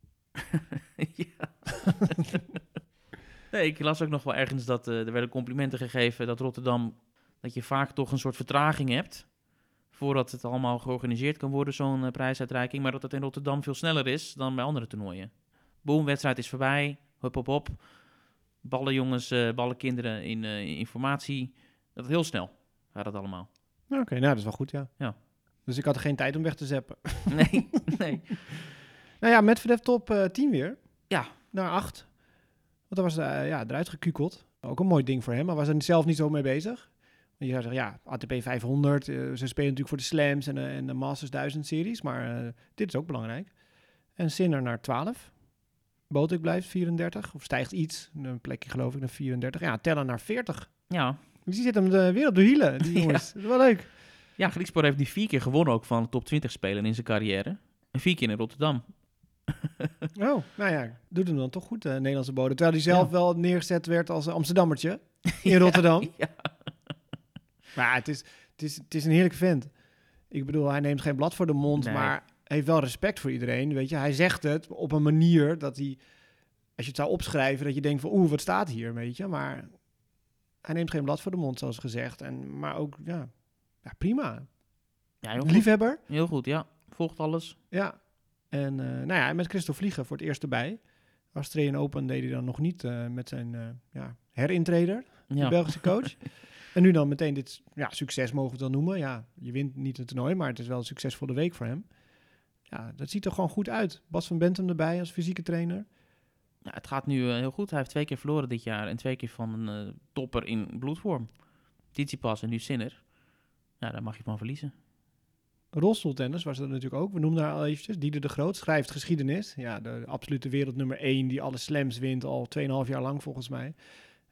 [1.21, 1.53] ja.
[3.51, 6.99] nee, ik las ook nog wel ergens dat eh, er werden complimenten gegeven dat Rotterdam,
[7.41, 9.27] dat je vaak toch een soort vertraging hebt
[9.89, 13.73] voordat het allemaal georganiseerd kan worden, zo'n eh, prijsuitreiking, maar dat het in Rotterdam veel
[13.73, 15.31] sneller is dan bij andere toernooien.
[15.81, 17.69] Boom, wedstrijd is voorbij, hop hop hop,
[18.61, 21.53] ballen jongens, eh, ballen kinderen in informatie,
[21.93, 22.49] dat heel snel
[22.93, 23.49] gaat het allemaal.
[23.89, 24.89] Oké, nou dat is wel goed, ja.
[24.97, 25.15] Ja.
[25.65, 26.95] Dus ik had geen tijd om weg te zeppen.
[27.25, 28.21] Nee, nee.
[29.19, 30.77] Nou ja, Medvedev top eh 10 weer.
[31.07, 31.27] Ja.
[31.49, 32.07] Naar 8.
[32.87, 34.45] Want dat was eh, ja, eruit gekukeld.
[34.61, 36.89] Ook een mooi ding voor hem, maar was er zelf niet zo mee bezig.
[37.37, 40.55] En je zou zeggen, ja, ATP 500, eh, ze spelen natuurlijk voor de Slams en,
[40.55, 43.51] de- en de Masters 1000 series, maar eh, dit is ook belangrijk.
[44.13, 45.31] En Sinner naar 12.
[46.07, 49.61] Botik blijft 34, of stijgt iets, een plekje geloof ik naar 34.
[49.61, 50.69] Ja, Tellen naar 40.
[50.87, 52.99] Ja, Dus die zit hem de weer op de hielen, die Ja.
[52.99, 53.33] jongens.
[53.33, 53.87] Dat is wel leuk.
[54.35, 57.05] ja Griekspoor heeft die vier keer gewonnen ook van de top 20 spelen in zijn
[57.05, 57.57] carrière.
[57.91, 58.83] En vier keer in Rotterdam.
[60.19, 62.55] Oh, nou ja, doet hem dan toch goed, de Nederlandse bodem.
[62.55, 63.11] Terwijl hij zelf Ja.
[63.11, 64.99] wel neergezet werd als Amsterdammertje
[65.43, 66.11] in Rotterdam.
[66.17, 66.27] Ja,
[67.75, 68.17] Maar het is,
[68.51, 69.67] het, is, het is een heerlijke vent.
[70.27, 71.93] Ik bedoel, hij neemt geen blad voor de mond, Nee.
[71.93, 73.73] maar heeft wel respect voor iedereen.
[73.73, 75.97] Weet je, hij zegt het op een manier dat hij,
[76.75, 79.27] als je het zou opschrijven, dat je denkt van oeh, wat staat hier, weet je.
[79.27, 79.67] Maar
[80.61, 82.21] hij neemt geen blad voor de mond, zoals gezegd.
[82.21, 83.29] En, maar ook, ja,
[83.83, 84.45] ja prima.
[85.19, 85.45] ja heel.
[85.45, 86.65] Liefhebber, heel goed, ja.
[86.89, 87.57] Volgt alles.
[87.69, 87.99] ja.
[88.49, 90.79] En eh, nou ja, met Christophe Vliegen voor het eerst erbij.
[91.33, 95.49] Australian Open deed hij dan nog niet eh, met zijn eh, ja, herintreder, de.
[95.49, 96.15] Belgische coach.
[96.73, 98.97] en nu dan meteen dit ja, succes mogen we het dan noemen.
[98.97, 101.85] Ja, je wint niet het toernooi, maar het is wel een succesvolle week voor hem.
[102.61, 104.01] Ja, dat ziet er gewoon goed uit.
[104.07, 105.87] Bas van Bentum erbij als fysieke trainer.
[106.61, 107.69] Ja, het gaat nu heel goed.
[107.69, 111.29] Hij heeft twee keer verloren dit jaar en twee keer van een topper in bloedvorm.
[111.91, 113.03] Tsitsipas en nu Sinner.
[113.77, 114.73] Ja, daar mag je van verliezen.
[115.71, 117.13] Rolstoeltennis was dat natuurlijk ook.
[117.13, 117.97] We noemden haar al eventjes.
[117.97, 119.53] Dieder de Groot schrijft geschiedenis.
[119.57, 123.73] Ja, de absolute wereldnummer 1 die alle slams wint al 2,5 jaar lang volgens mij.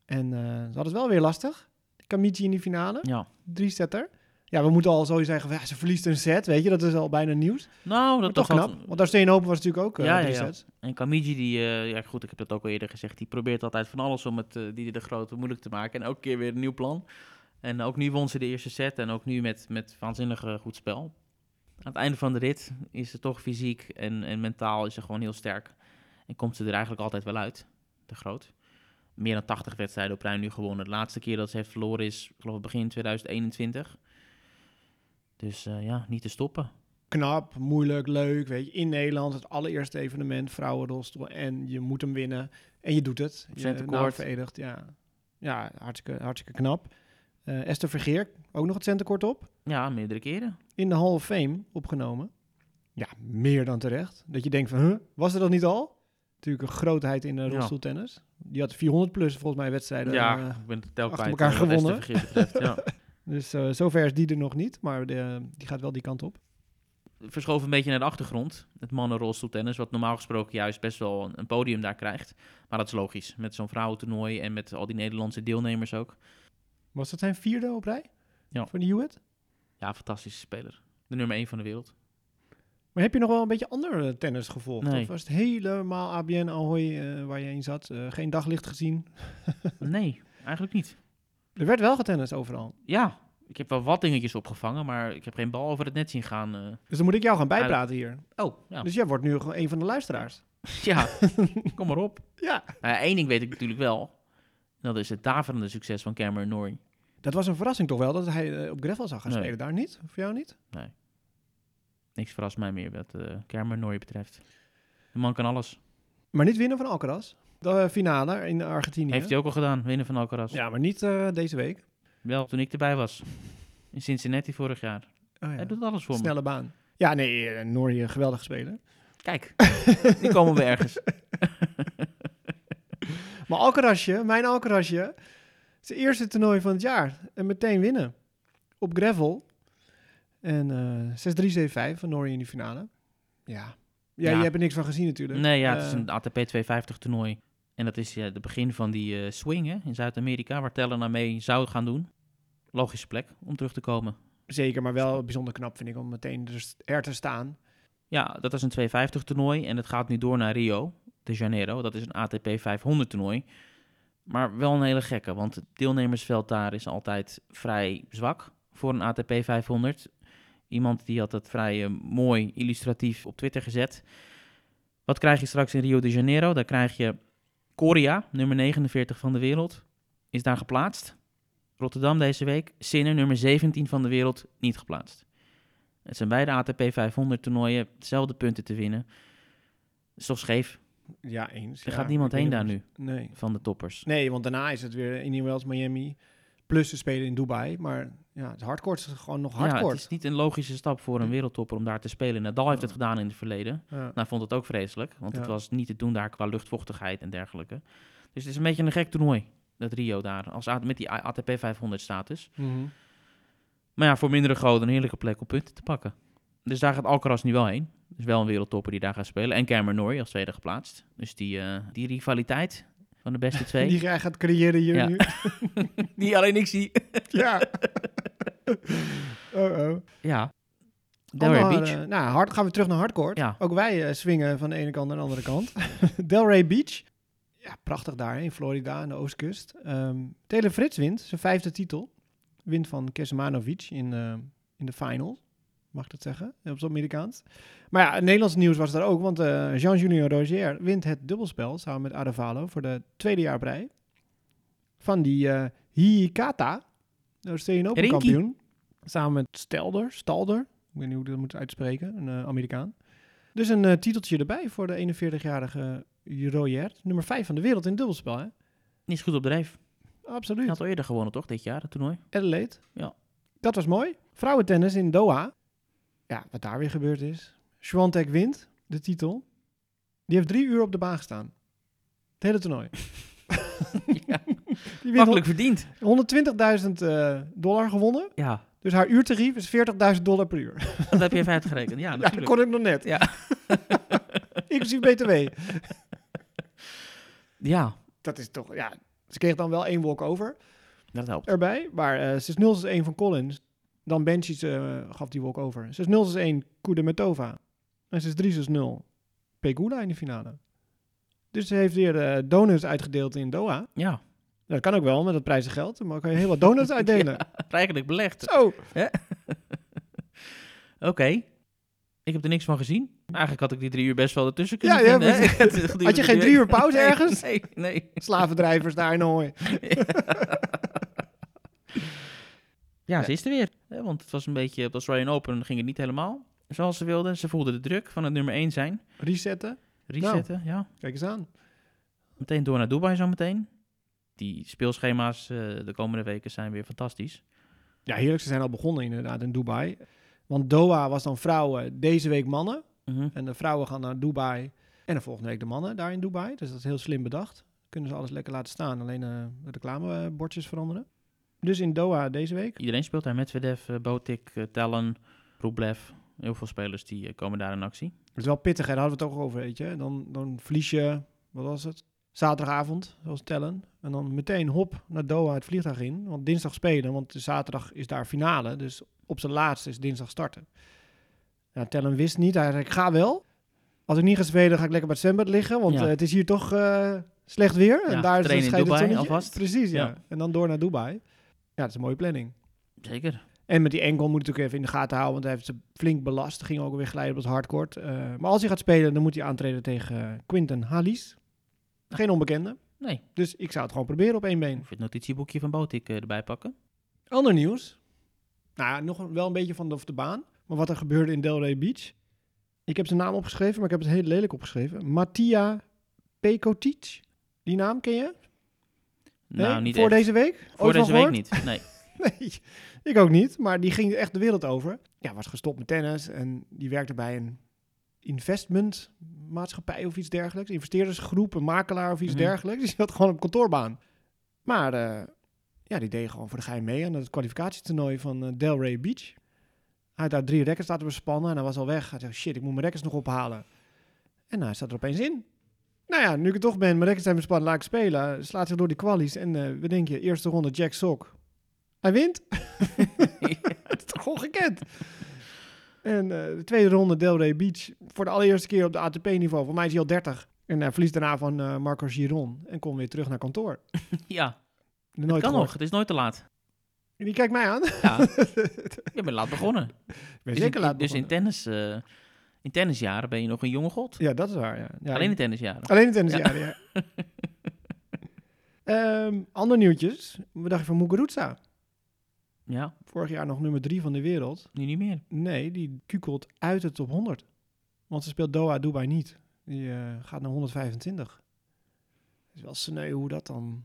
[0.06, 0.40] En eh,
[0.72, 1.70] ze had het wel weer lastig.
[2.08, 3.00] Kamichi in die finale.
[3.02, 3.28] Ja.
[3.44, 4.10] Drie setter.
[4.50, 6.70] Ja, we moeten al zo zeggen, ja, ze verliest een set, weet je.
[6.70, 7.70] Dat is al bijna nieuws.
[7.82, 8.76] Nou, dat toch knap.
[8.86, 10.46] Want Australian Open was natuurlijk ook eh, Ja, ja, drie ja.
[10.46, 10.66] sets.
[10.80, 13.64] En Kamiji, die, eh, ja goed, ik heb dat ook al eerder gezegd, die probeert
[13.64, 16.00] altijd van alles om het eh, die de Grote moeilijk te maken.
[16.00, 17.06] En elke keer weer een nieuw plan.
[17.60, 20.76] En ook nu won ze de eerste set en ook nu met, met waanzinnig goed
[20.76, 21.14] spel.
[21.78, 25.02] Aan het einde van de rit is ze toch fysiek en, en mentaal is ze
[25.02, 25.74] gewoon heel sterk.
[26.26, 27.66] En komt ze er eigenlijk altijd wel uit,
[28.06, 28.54] de Groot.
[29.14, 30.86] Meer dan 80 wedstrijden op rij nu gewonnen.
[30.86, 33.98] De laatste keer dat ze heeft verloren is, ik geloof ik, begin 2021.
[35.36, 36.72] Dus eh, ja, niet te stoppen.
[37.08, 38.48] knap, moeilijk, leuk.
[38.48, 41.28] Weet je, in Nederland het allereerste evenement, vrouwenrolstoel.
[41.28, 42.52] En je moet hem winnen.
[42.82, 43.48] En je doet het.
[43.54, 44.86] Je naam verenigd, ja.
[45.38, 46.94] Ja, hartstikke, hartstikke knap.
[47.48, 49.50] Eh, Esther Vergeer, ook nog het centenkort op.
[49.64, 50.58] Ja, meerdere keren.
[50.76, 52.30] In de Hall of Fame opgenomen.
[52.94, 54.24] Ja, meer dan terecht.
[54.28, 55.98] Dat je denkt van, huh, was er dat niet al?
[56.36, 57.50] Natuurlijk een grootheid in de Ja.
[57.50, 58.22] rolstoeltennis.
[58.38, 60.14] Die had 400 plus volgens mij wedstrijden.
[60.14, 61.98] ja, eh, ik ben het achter elkaar eh, gewonnen.
[61.98, 62.84] Esther Vergeer betreft, ja.
[63.34, 64.78] dus eh, zover is die er nog niet.
[64.82, 66.38] Maar de, die gaat wel die kant op.
[67.20, 68.68] verschoven een beetje naar de achtergrond.
[68.80, 72.34] Het mannenrolstoeltennis, wat normaal gesproken juist best wel een, een podium daar krijgt.
[72.70, 76.18] Maar dat is logisch, met zo'n vrouwentoernooi en met al die Nederlandse deelnemers ook.
[76.98, 78.06] Was dat zijn vierde op rij?
[78.50, 78.66] Ja.
[78.68, 79.20] Voor de Hewitt?
[79.80, 80.82] Ja, fantastische speler.
[81.08, 81.94] De nummer 1 van de wereld.
[82.92, 84.88] Maar heb je nog wel een beetje andere tennis gevolgd?
[84.88, 85.02] Nee.
[85.02, 87.90] Of was het helemaal ABN Ahoy eh, waar je in zat?
[87.90, 89.06] Eh, geen daglicht gezien?
[89.80, 90.98] Nee, eigenlijk niet.
[91.54, 92.76] Er werd wel getennist overal.
[92.86, 93.18] Ja,
[93.48, 96.24] ik heb wel wat dingetjes opgevangen, maar ik heb geen bal over het net zien
[96.24, 96.56] gaan.
[96.56, 96.62] eh.
[96.88, 98.18] Dus dan moet ik jou gaan bijpraten hier.
[98.36, 98.84] Oh, ja.
[98.84, 100.44] Dus jij wordt nu gewoon een van de luisteraars.
[100.84, 101.08] ja,
[101.76, 102.20] kom maar op.
[102.36, 102.64] Ja.
[102.82, 104.16] Nou ja, één ding weet ik natuurlijk wel.
[104.82, 106.78] Dat is het daverende succes van Cameron Norrie.
[107.28, 109.40] Dat was een verrassing toch wel, dat hij eh, op gravel zou gaan Nee.
[109.40, 109.58] spelen.
[109.58, 110.00] Daar niet?
[110.06, 110.58] Voor jou niet?
[112.14, 114.40] Niks verrast mij meer wat eh Cameron Norrie betreft.
[115.12, 115.80] De man kan alles.
[116.30, 117.34] Maar niet winnen van Alcaraz.
[117.60, 119.12] De eh, finale in Argentinië.
[119.12, 120.54] Heeft hij ook al gedaan, winnen van Alcaraz.
[120.54, 121.00] Ja, maar niet
[121.34, 121.86] deze week.
[122.22, 123.24] Wel, toen ik erbij was.
[123.90, 125.04] In Cincinnati vorig jaar.
[125.40, 125.56] Oh, ja.
[125.56, 126.22] Hij doet alles voor me.
[126.22, 126.74] Snelle baan.
[126.98, 128.78] Ja, nee, Norrie, een geweldige speler.
[129.22, 129.54] Kijk,
[130.22, 131.00] nu komen we ergens.
[133.48, 135.16] Maar Alcarazje, mijn Alcarazje,
[135.88, 137.20] zijn eerste toernooi van het jaar.
[137.34, 138.16] En meteen winnen.
[138.78, 139.46] Op gravel.
[140.42, 142.88] En eh 6-3-7-5 van Norrie in die finale.
[143.46, 143.76] Ja.
[144.14, 144.38] Ja, Ja.
[144.38, 145.40] je hebt er niks van gezien natuurlijk.
[145.40, 147.40] Nee, ja, het is Eh, een ATP 250 toernooi.
[147.76, 151.12] En dat is de begin van die eh, swing hè, in Zuid-Amerika, waar Teller naar
[151.12, 152.10] mee zou gaan doen.
[152.72, 154.16] Logische plek om terug te komen.
[154.46, 156.66] Zeker, maar wel bijzonder knap vind ik om meteen er,
[156.96, 157.58] er te staan.
[158.08, 161.82] Ja, dat is een 250 toernooi en het gaat nu door naar Rio de Janeiro.
[161.82, 163.44] Dat is een ATP 500 toernooi.
[164.28, 169.02] Maar wel een hele gekke, want het deelnemersveld daar is altijd vrij zwak voor een
[169.02, 170.08] ATP 500.
[170.68, 174.04] Iemand die had dat vrij eh, mooi illustratief op Twitter gezet.
[175.06, 176.54] Wat krijg je straks in Rio de Janeiro?
[176.54, 177.16] Daar krijg je
[177.76, 179.84] Coria, nummer 49 van de wereld,
[180.30, 181.16] is daar geplaatst.
[181.78, 185.26] Rotterdam deze week, Sinner, nummer 17 van de wereld, niet geplaatst.
[186.04, 189.08] Het zijn beide ATP 500 toernooien, hetzelfde punten te winnen.
[190.16, 190.80] Dat toch scheef?
[191.22, 191.86] Ja, eens.
[191.86, 192.84] Er ja, gaat niemand heen daar nu.
[192.96, 193.30] Nee.
[193.34, 194.04] van de toppers.
[194.04, 196.16] nee, want daarna is het weer Indian Wells, Miami.
[196.66, 197.78] Plus ze spelen in Dubai.
[197.78, 201.22] Maar ja, het hardcourt is gewoon nog Ja, het is niet een logische stap voor
[201.22, 202.42] een wereldtopper om daar te spelen.
[202.42, 203.84] Nadal heeft het gedaan in het verleden.
[203.90, 204.12] Ja.
[204.14, 207.30] Nou, vond het ook vreselijk, want het was niet te doen daar qua luchtvochtigheid en
[207.30, 207.82] dergelijke.
[208.34, 209.46] Dus het is een beetje een gek toernooi.
[209.78, 212.50] Dat Rio daar, als, met die ATP 500 status.
[212.56, 212.70] Mhm.
[213.94, 216.14] Maar ja, voor mindere goden een heerlijke plek om punten te pakken.
[216.68, 217.90] Dus daar gaat Alcaraz nu wel heen.
[218.08, 219.58] Dus wel een wereldtopper die daar gaat spelen.
[219.58, 221.06] En Cameron Norrie als tweede geplaatst.
[221.16, 222.86] Dus die, eh, die rivaliteit
[223.18, 225.08] van de beste twee, Die jij gaat creëren hier Ja.
[225.08, 225.18] nu.
[226.16, 226.92] die alleen ik zie.
[227.30, 227.62] ja.
[229.54, 229.98] oh, oh.
[230.22, 230.54] Ja.
[231.34, 231.92] Delray Beach.
[231.92, 233.38] eh, nou, hard, gaan we terug naar hardcourt.
[233.38, 233.56] Ja.
[233.60, 235.74] Ook wij eh, swingen van de ene kant naar de andere kant.
[236.26, 237.04] Delray Beach.
[237.58, 239.74] Ja, prachtig daar in Florida, aan de oostkust.
[239.84, 242.10] Ehm Taylor Frits wint zijn vijfde titel.
[242.64, 244.14] Wint van Kesmanovic in,
[244.78, 245.38] in de final.
[245.92, 246.48] Mag ik dat zeggen?
[246.48, 247.44] Op het Amerikaans.
[247.90, 249.22] Maar ja, het Nederlands nieuws was daar ook.
[249.22, 253.90] Want eh, Jean-Julien Rogier wint het dubbelspel samen met Adavalo voor de tweede jaar rij.
[254.98, 256.84] Van die eh Hikata,
[257.40, 258.18] de Australian Open Rinky.
[258.18, 258.58] kampioen.
[259.02, 260.60] Samen met Stelder, Stalder.
[260.60, 262.18] Ik weet niet hoe ik dat moet uitspreken.
[262.18, 262.94] Een eh, Amerikaan.
[263.54, 266.92] Dus een titeltje erbij voor de 41-jarige Royer.
[267.04, 268.46] Nummer 5 van de wereld in dubbelspel, hè?
[269.06, 269.78] Is goed op de reef.
[270.26, 270.62] Absoluut.
[270.62, 271.46] Hij had al eerder gewonnen, toch?
[271.46, 272.18] Dit jaar, het toernooi.
[272.30, 272.76] Adelaide.
[272.94, 273.14] Ja.
[273.60, 274.16] Dat was mooi.
[274.34, 275.56] Vrouwentennis in Doha.
[276.28, 277.56] Ja, wat daar weer gebeurd is.
[277.80, 279.44] Swiatek wint de titel.
[280.26, 281.54] Die heeft drie uur op de baan gestaan.
[282.34, 282.90] Het hele toernooi.
[284.28, 284.38] ja,
[285.04, 285.88] Die makkelijk verdiend.
[286.00, 286.26] hon-
[286.80, 288.30] 120.000 eh, dollar gewonnen.
[288.36, 289.76] Ja, Dus haar uurtarief is
[290.16, 290.74] 40.000 dollar per uur.
[291.10, 292.00] dat heb je even uitgerekend.
[292.00, 293.04] Ja, Ja, dat kon ik nog net.
[293.04, 293.30] Ja.
[294.68, 295.48] Inclusief BTW.
[297.58, 298.94] Ja, Dat is toch, ja.
[299.30, 300.56] Ze kreeg dan wel één walk over
[301.12, 301.48] dat helpt.
[301.48, 301.90] erbij.
[301.92, 303.62] Maar eh 6-0 is 1 van Collins.
[304.08, 305.90] Dan Benchies eh gaf die walk over.
[306.08, 307.58] 6-0 is 1 Kudermetova.
[308.10, 309.06] En 6-3 is 0
[309.60, 310.58] Pegula in de finale.
[311.52, 313.88] Dus ze heeft weer eh, donuts uitgedeeld in Doha.
[313.94, 314.22] Ja,
[314.68, 316.00] dat kan ook wel met dat prijzengeld.
[316.00, 317.34] Maar dan kan je heel wat donuts uitdelen.
[317.34, 318.44] Ja, rijkelijk belegd.
[318.50, 318.74] Zo.
[321.00, 321.42] Oké.
[322.24, 323.10] Ik heb er niks van gezien.
[323.32, 325.36] Eigenlijk had ik die drie uur best wel ertussen kunnen Ja, ja, vinden.
[325.36, 326.06] hè?
[326.06, 327.42] Had je geen drie uur pauze ergens?
[327.42, 328.10] Nee, nee.
[328.16, 329.54] Slavendrijvers daar in Ahoy.
[333.08, 333.70] Ja, ze is er weer.
[334.04, 337.06] Want het was een beetje, op de Australian Open ging het niet helemaal zoals ze
[337.06, 337.38] wilden.
[337.38, 339.02] Ze voelden de druk van het nummer 1 zijn.
[339.18, 339.78] Resetten.
[340.06, 340.88] Resetten, ja.
[341.00, 341.48] Kijk eens aan.
[342.38, 343.68] Meteen door naar Dubai zo meteen.
[344.36, 347.44] Die speelschema's eh, de komende weken zijn weer fantastisch.
[348.04, 348.42] Ja, heerlijk.
[348.42, 349.98] Ze zijn al begonnen inderdaad in Dubai.
[350.46, 352.84] Want Doha was dan vrouwen, deze week mannen.
[353.06, 353.28] Mhm.
[353.34, 354.72] En de vrouwen gaan naar Dubai.
[355.06, 356.56] En de volgende week de mannen daar in Dubai.
[356.56, 357.64] Dus dat is heel slim bedacht.
[357.90, 359.02] Kunnen ze alles lekker laten staan.
[359.02, 361.06] Alleen eh, de reclamebordjes veranderen.
[361.60, 362.80] Dus in Doha deze week.
[362.80, 363.36] Iedereen speelt daar.
[363.36, 365.16] Medvedev, uh, Botik, uh, Tellen,
[365.60, 366.00] Rublev.
[366.40, 368.14] Heel veel spelers die uh, komen daar in actie.
[368.28, 368.94] Het is wel pittig, hè?
[368.94, 369.96] daar hadden we het ook over, weet je.
[369.98, 372.04] Dan, dan verlies je, wat was het?
[372.32, 373.84] Zaterdagavond, zoals tellen.
[374.02, 376.24] En dan meteen hop naar Doha het vliegtuig in.
[376.28, 378.76] Want dinsdag spelen, want zaterdag is daar finale.
[378.76, 380.68] Dus op zijn laatste is dinsdag starten.
[381.74, 382.54] Nou, Tellen wist niet.
[382.54, 383.46] Hij zei, ik ga wel.
[384.06, 385.82] Als ik niet ga spelen, ga ik lekker bij het zwembad liggen.
[385.82, 386.02] Want Ja.
[386.02, 388.02] eh, het is hier toch eh, slecht weer.
[388.08, 389.54] Ja, en daar is trainen in het Dubai alvast.
[389.54, 390.06] Precies, ja.
[390.06, 390.14] Ja.
[390.28, 391.22] En dan door naar Dubai.
[391.78, 392.52] Ja, dat is een mooie planning.
[393.02, 393.46] Zeker.
[393.66, 395.66] En met die enkel moet je natuurlijk even in de gaten houden, want hij heeft
[395.66, 396.64] ze flink belast.
[396.64, 397.96] Ging ook weer glijden op het hardcourt.
[397.96, 401.38] Eh, maar als hij gaat spelen, dan moet hij aantreden tegen eh, Quinten Hallis.
[402.10, 402.78] Geen onbekende.
[403.00, 404.80] Nee, Dus ik zou het gewoon proberen op één been.
[404.80, 406.76] of het notitieboekje van Botik uh, erbij pakken.
[407.28, 408.00] Ander nieuws.
[408.76, 410.44] Nou, nog wel een beetje van de, de baan.
[410.66, 412.12] Maar wat er gebeurde in Delray Beach.
[412.84, 415.08] Ik heb zijn naam opgeschreven, maar ik heb het heel lelijk opgeschreven.
[415.12, 415.82] Mattia
[416.40, 417.20] Pekotic.
[417.64, 418.34] Die naam ken je?
[419.48, 420.14] Nou, niet Voor echt.
[420.14, 420.68] deze week?
[420.76, 421.64] Voor Ooit deze week niet.
[421.66, 421.82] Nee.
[422.40, 422.62] Nee,
[423.04, 423.58] ik ook niet.
[423.58, 425.00] Maar die ging echt de wereld over.
[425.20, 427.60] Ja, was gestopt met tennis en die werkte bij een
[428.20, 430.72] investmentmaatschappij of iets dergelijks.
[430.72, 432.42] Investeerdersgroep, een makelaar of iets Mhm.
[432.42, 432.84] dergelijks.
[432.84, 434.00] Die zat gewoon op kantoorbaan.
[434.62, 435.24] Maar eh,
[435.84, 439.24] ja, die deed gewoon voor de geheim mee aan het kwalificatietoernooi van eh, Delray Beach.
[439.24, 439.36] Hij
[440.26, 442.10] had daar drie rekkers laten bespannen en hij was al weg.
[442.10, 443.66] Hij dacht, shit, ik moet mijn rekkers nog ophalen.
[444.48, 445.46] En hij staat er opeens in.
[446.08, 448.46] Nou ja, nu ik er toch ben, mijn rekkers zijn bespannen, laat ik spelen.
[448.46, 451.36] Slaat zich door die kwalies en uh, we denken, eerste ronde Jack Sock.
[452.00, 452.42] Hij wint.
[453.88, 454.82] Het is toch ongekend.
[456.02, 457.90] En uh, de tweede ronde Delray Beach.
[458.14, 459.66] Voor de allereerste keer op de ATP-niveau.
[459.66, 460.48] Voor mij is hij al 30.
[460.66, 462.64] En hij verliest daarna van uh, Marco Giron.
[462.68, 463.80] En komt weer terug naar kantoor.
[464.28, 464.58] ja,
[465.12, 465.54] nooit het kan gehoord.
[465.54, 465.74] nog.
[465.74, 466.46] Het is nooit te laat.
[467.18, 467.84] Die kijkt mij aan.
[468.02, 468.18] Ja,
[469.14, 469.84] je bent laat begonnen.
[470.08, 471.54] Ik ben Dus, zeker in, laat dus in, begonnen.
[471.54, 471.66] tennis,
[472.68, 474.16] in tennisjaren ben je nog een jonge god.
[474.18, 474.90] Ja, dat is waar, ja.
[475.02, 475.82] ja Alleen in tennisjaren.
[475.82, 476.76] Alleen in tennisjaren, ja.
[478.84, 479.26] ja.
[479.26, 480.40] um, ander nieuwtjes.
[480.52, 481.58] Wat dacht je van Muguruza?
[482.64, 484.70] Ja, Vorig jaar nog nummer drie van de wereld.
[484.74, 485.20] nu niet meer.
[485.28, 487.46] Nee, die kukelt uit de top 100.
[488.08, 489.40] Want ze speelt Doha Dubai niet.
[489.64, 491.42] Die uh, gaat naar 125.
[492.48, 493.84] Het is wel sneu hoe dat dan...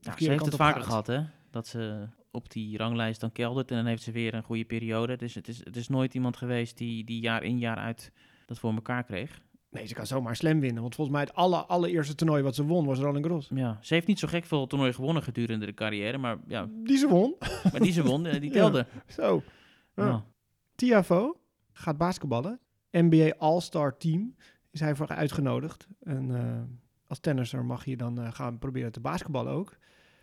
[0.00, 1.24] Ja, ze heeft het vaker gehad, hè?
[1.50, 5.16] Dat ze op die ranglijst dan keldert en dan heeft ze weer een goede periode.
[5.16, 8.12] Dus het is, het is nooit iemand geweest die, die jaar in jaar uit
[8.46, 9.40] dat voor elkaar kreeg.
[9.70, 10.82] Nee, ze kan zomaar slam winnen.
[10.82, 13.50] Want volgens mij het alle, allereerste toernooi wat ze won was Roland Garros.
[13.54, 16.96] Ja, ze heeft niet zo gek veel toernooien gewonnen gedurende de carrière, maar ja, Die
[16.98, 17.34] ze won.
[17.72, 18.56] maar die ze won, eh, die Ja.
[18.56, 18.86] telde.
[19.06, 19.42] Zo.
[19.96, 20.24] Ja.
[20.74, 21.40] Tiafo
[21.72, 22.60] gaat basketballen.
[22.90, 24.34] NBA All-Star Team
[24.70, 25.86] is hij voor uitgenodigd.
[26.02, 26.62] En eh,
[27.06, 29.76] als tennisser mag je dan eh, gaan proberen te basketballen ook.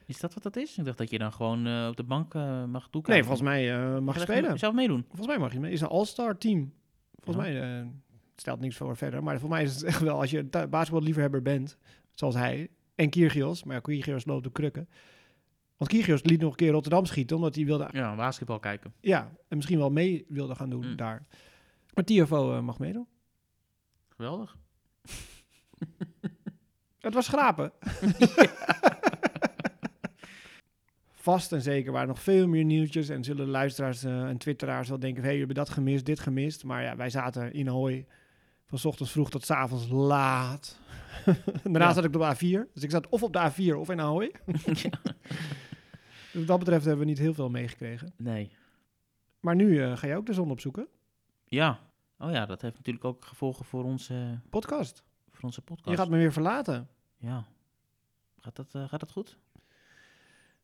[0.09, 0.77] Is dat wat dat is?
[0.77, 3.11] Ik dacht dat je dan gewoon eh, op de bank eh, mag toekijken.
[3.13, 4.51] Nee, volgens mij eh, mag je spelen.
[4.51, 5.03] je zelf meedoen.
[5.07, 5.71] Volgens mij mag je mee.
[5.71, 6.73] Is een All-Star Team.
[7.23, 7.51] Volgens Ja.
[7.51, 7.91] mij
[8.35, 9.23] stelt niks voor verder.
[9.23, 11.77] Maar voor mij is het echt wel, als je basketballiefhebber bent,
[12.13, 13.63] zoals hij, en Kyrgios.
[13.63, 14.89] Maar ja, Kyrgios loopt op krukken.
[15.77, 18.93] Want Kyrgios liet nog een keer Rotterdam schieten, omdat hij wilde, Ja, basketbal kijken.
[19.01, 20.95] ja, en misschien wel mee wilde gaan doen Mm.
[20.95, 21.25] daar.
[21.93, 23.07] Maar eh, mag meedoen.
[24.09, 24.57] Geweldig.
[26.99, 27.71] Het was schrapen.
[31.29, 33.09] Vast en zeker waren nog veel meer nieuwtjes.
[33.09, 35.21] En zullen de luisteraars eh, en twitteraars wel denken...
[35.21, 36.63] hé, hey, jullie hebben dat gemist, dit gemist.
[36.63, 38.05] Maar ja, wij zaten in Ahoy
[38.65, 40.79] van ochtends vroeg tot 's avonds laat.
[41.63, 41.93] Daarna Ja.
[41.93, 42.73] zat ik op de A4.
[42.73, 44.31] Dus ik zat of op de A4 of in Ahoy.
[44.83, 44.89] Ja.
[46.31, 48.13] Dus wat dat betreft hebben we niet heel veel meegekregen.
[48.17, 48.51] Nee.
[49.39, 50.87] Maar nu eh, ga je ook de zon opzoeken.
[51.45, 51.79] Ja.
[52.17, 55.03] Oh ja, dat heeft natuurlijk ook gevolgen voor onze, Podcast.
[55.31, 55.89] voor onze podcast.
[55.89, 56.87] Je gaat me weer verlaten.
[57.17, 57.45] Ja.
[58.37, 59.37] Gaat dat, eh, gaat dat goed?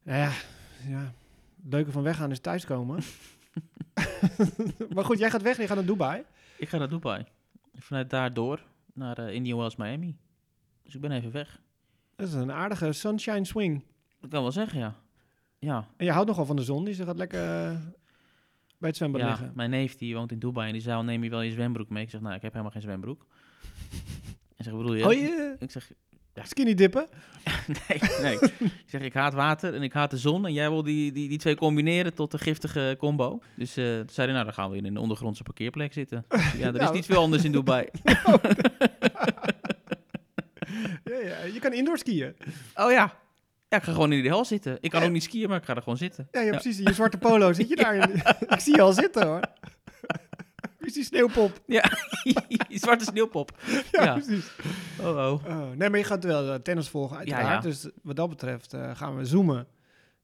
[0.06, 0.32] Ja,
[0.88, 1.14] ja.
[1.64, 3.00] Het leuke van weggaan is thuiskomen.
[4.96, 6.24] maar goed, jij gaat weg en je gaat naar Dubai.
[6.58, 7.26] Ik ga naar Dubai.
[7.74, 10.18] Vanuit daar door naar eh, Indian Wells Miami.
[10.84, 11.60] Dus ik ben even weg.
[12.16, 13.84] Dat is een aardige sunshine swing.
[14.20, 14.96] Dat kan wel zeggen, ja.
[15.60, 17.78] Ja, En je houdt nogal van de zon, dus je gaat lekker eh,
[18.78, 19.52] bij het zwembad ja liggen.
[19.56, 21.90] mijn neef die woont in Dubai en die zei, al, neem je wel je zwembroek
[21.90, 22.04] mee?
[22.04, 23.26] Ik zeg, nou, ik heb helemaal geen zwembroek.
[24.56, 25.06] Hij zegt, wat bedoel je?
[25.06, 25.92] Oh, je Ik zeg,
[26.44, 27.08] skinny dippen?
[27.88, 28.34] nee, nee.
[28.60, 30.46] ik zeg, ik haat water en ik haat de zon.
[30.46, 33.40] En jij wil die, die, die twee combineren tot een giftige combo.
[33.56, 36.26] Dus eh toen zei hij, nou, dan gaan we in een ondergrondse parkeerplek zitten.
[36.58, 37.88] Ja, er is niet veel anders in Dubai.
[41.04, 42.36] ja, ja, je kan indoor skiën.
[42.76, 43.14] oh ja.
[43.70, 44.78] Ja, ik ga gewoon in de hel zitten.
[44.82, 45.06] Ik kan Ja.
[45.08, 46.28] ook niet skiën, maar ik ga er gewoon zitten.
[46.32, 46.78] Ja, ja, precies.
[46.78, 48.10] In je zwarte polo zit je daar.
[48.40, 49.40] ik zie je al zitten hoor.
[50.96, 51.62] Die sneeuwpop?
[52.68, 53.58] Die zwarte sneeuwpop.
[53.92, 54.14] Ja, Ja.
[54.14, 54.52] precies.
[55.00, 55.46] Oh, oh.
[55.48, 57.48] Oh, nee, maar je gaat wel eh, tennis volgen, uiteraard.
[57.64, 57.70] ja.
[57.70, 59.68] Dus wat dat betreft eh, gaan we zoomen.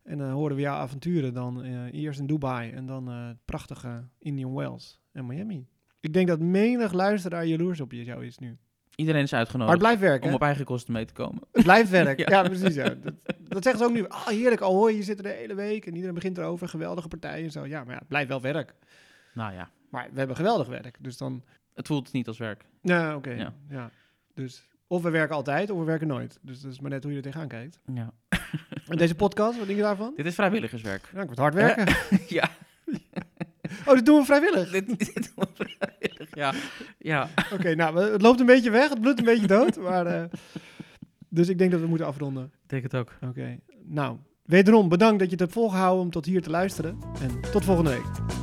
[0.03, 4.07] En dan horen we jouw avonturen dan eh, eerst in Dubai en dan het prachtige
[4.19, 5.67] Indian Wells en Miami.
[5.99, 8.57] Ik denk dat menig luisteraar jaloers op je zo is nu.
[8.95, 10.23] Iedereen is Maar uitgenodigd het blijft werken.
[10.23, 10.35] om hè?
[10.35, 11.41] op eigen kosten mee te komen.
[11.51, 12.19] Het blijft werk.
[12.29, 12.29] ja.
[12.29, 12.43] Ja.
[12.43, 12.75] precies.
[12.75, 12.89] Ja.
[12.89, 13.13] Dat,
[13.47, 14.07] dat zeggen ze ook nu.
[14.07, 14.61] Ah, heerlijk.
[14.61, 16.67] Al hoor je, je zit er de hele week en iedereen begint erover.
[16.67, 17.65] Geweldige partijen en zo.
[17.65, 18.75] Ja, maar ja, het blijft wel werk.
[19.33, 20.97] Nou ja, Maar we hebben geweldig werk.
[20.99, 21.43] Dus dan...
[21.73, 22.65] het voelt niet als werk.
[22.81, 23.31] Nou, oké.
[23.31, 23.53] Ja.
[23.69, 23.89] Ja.
[24.33, 26.39] Dus of we werken altijd of we werken nooit.
[26.41, 27.79] Dus dat is maar net hoe je er tegenaan kijkt.
[27.93, 28.13] Ja.
[28.87, 30.13] En deze podcast, wat denk je daarvan?
[30.15, 31.09] Dit is vrijwilligerswerk.
[31.13, 31.95] Ja, ik word hard werken.
[32.37, 32.49] ja,
[33.85, 34.71] Oh, dat doen we vrijwillig.
[34.71, 36.35] dit, dit doen we vrijwillig.
[36.35, 36.53] Ja,
[36.97, 37.29] ja.
[37.53, 38.89] Oké, nou, het loopt een beetje weg.
[38.89, 39.77] Het bloedt een beetje dood.
[39.77, 40.23] Maar, eh,
[41.29, 42.43] dus ik denk dat we moeten afronden.
[42.43, 43.13] ik denk het ook.
[43.21, 43.59] Oké.
[43.83, 46.99] Nou, wederom bedankt dat je het hebt volgehouden om tot hier te luisteren.
[47.21, 48.40] En tot volgende week.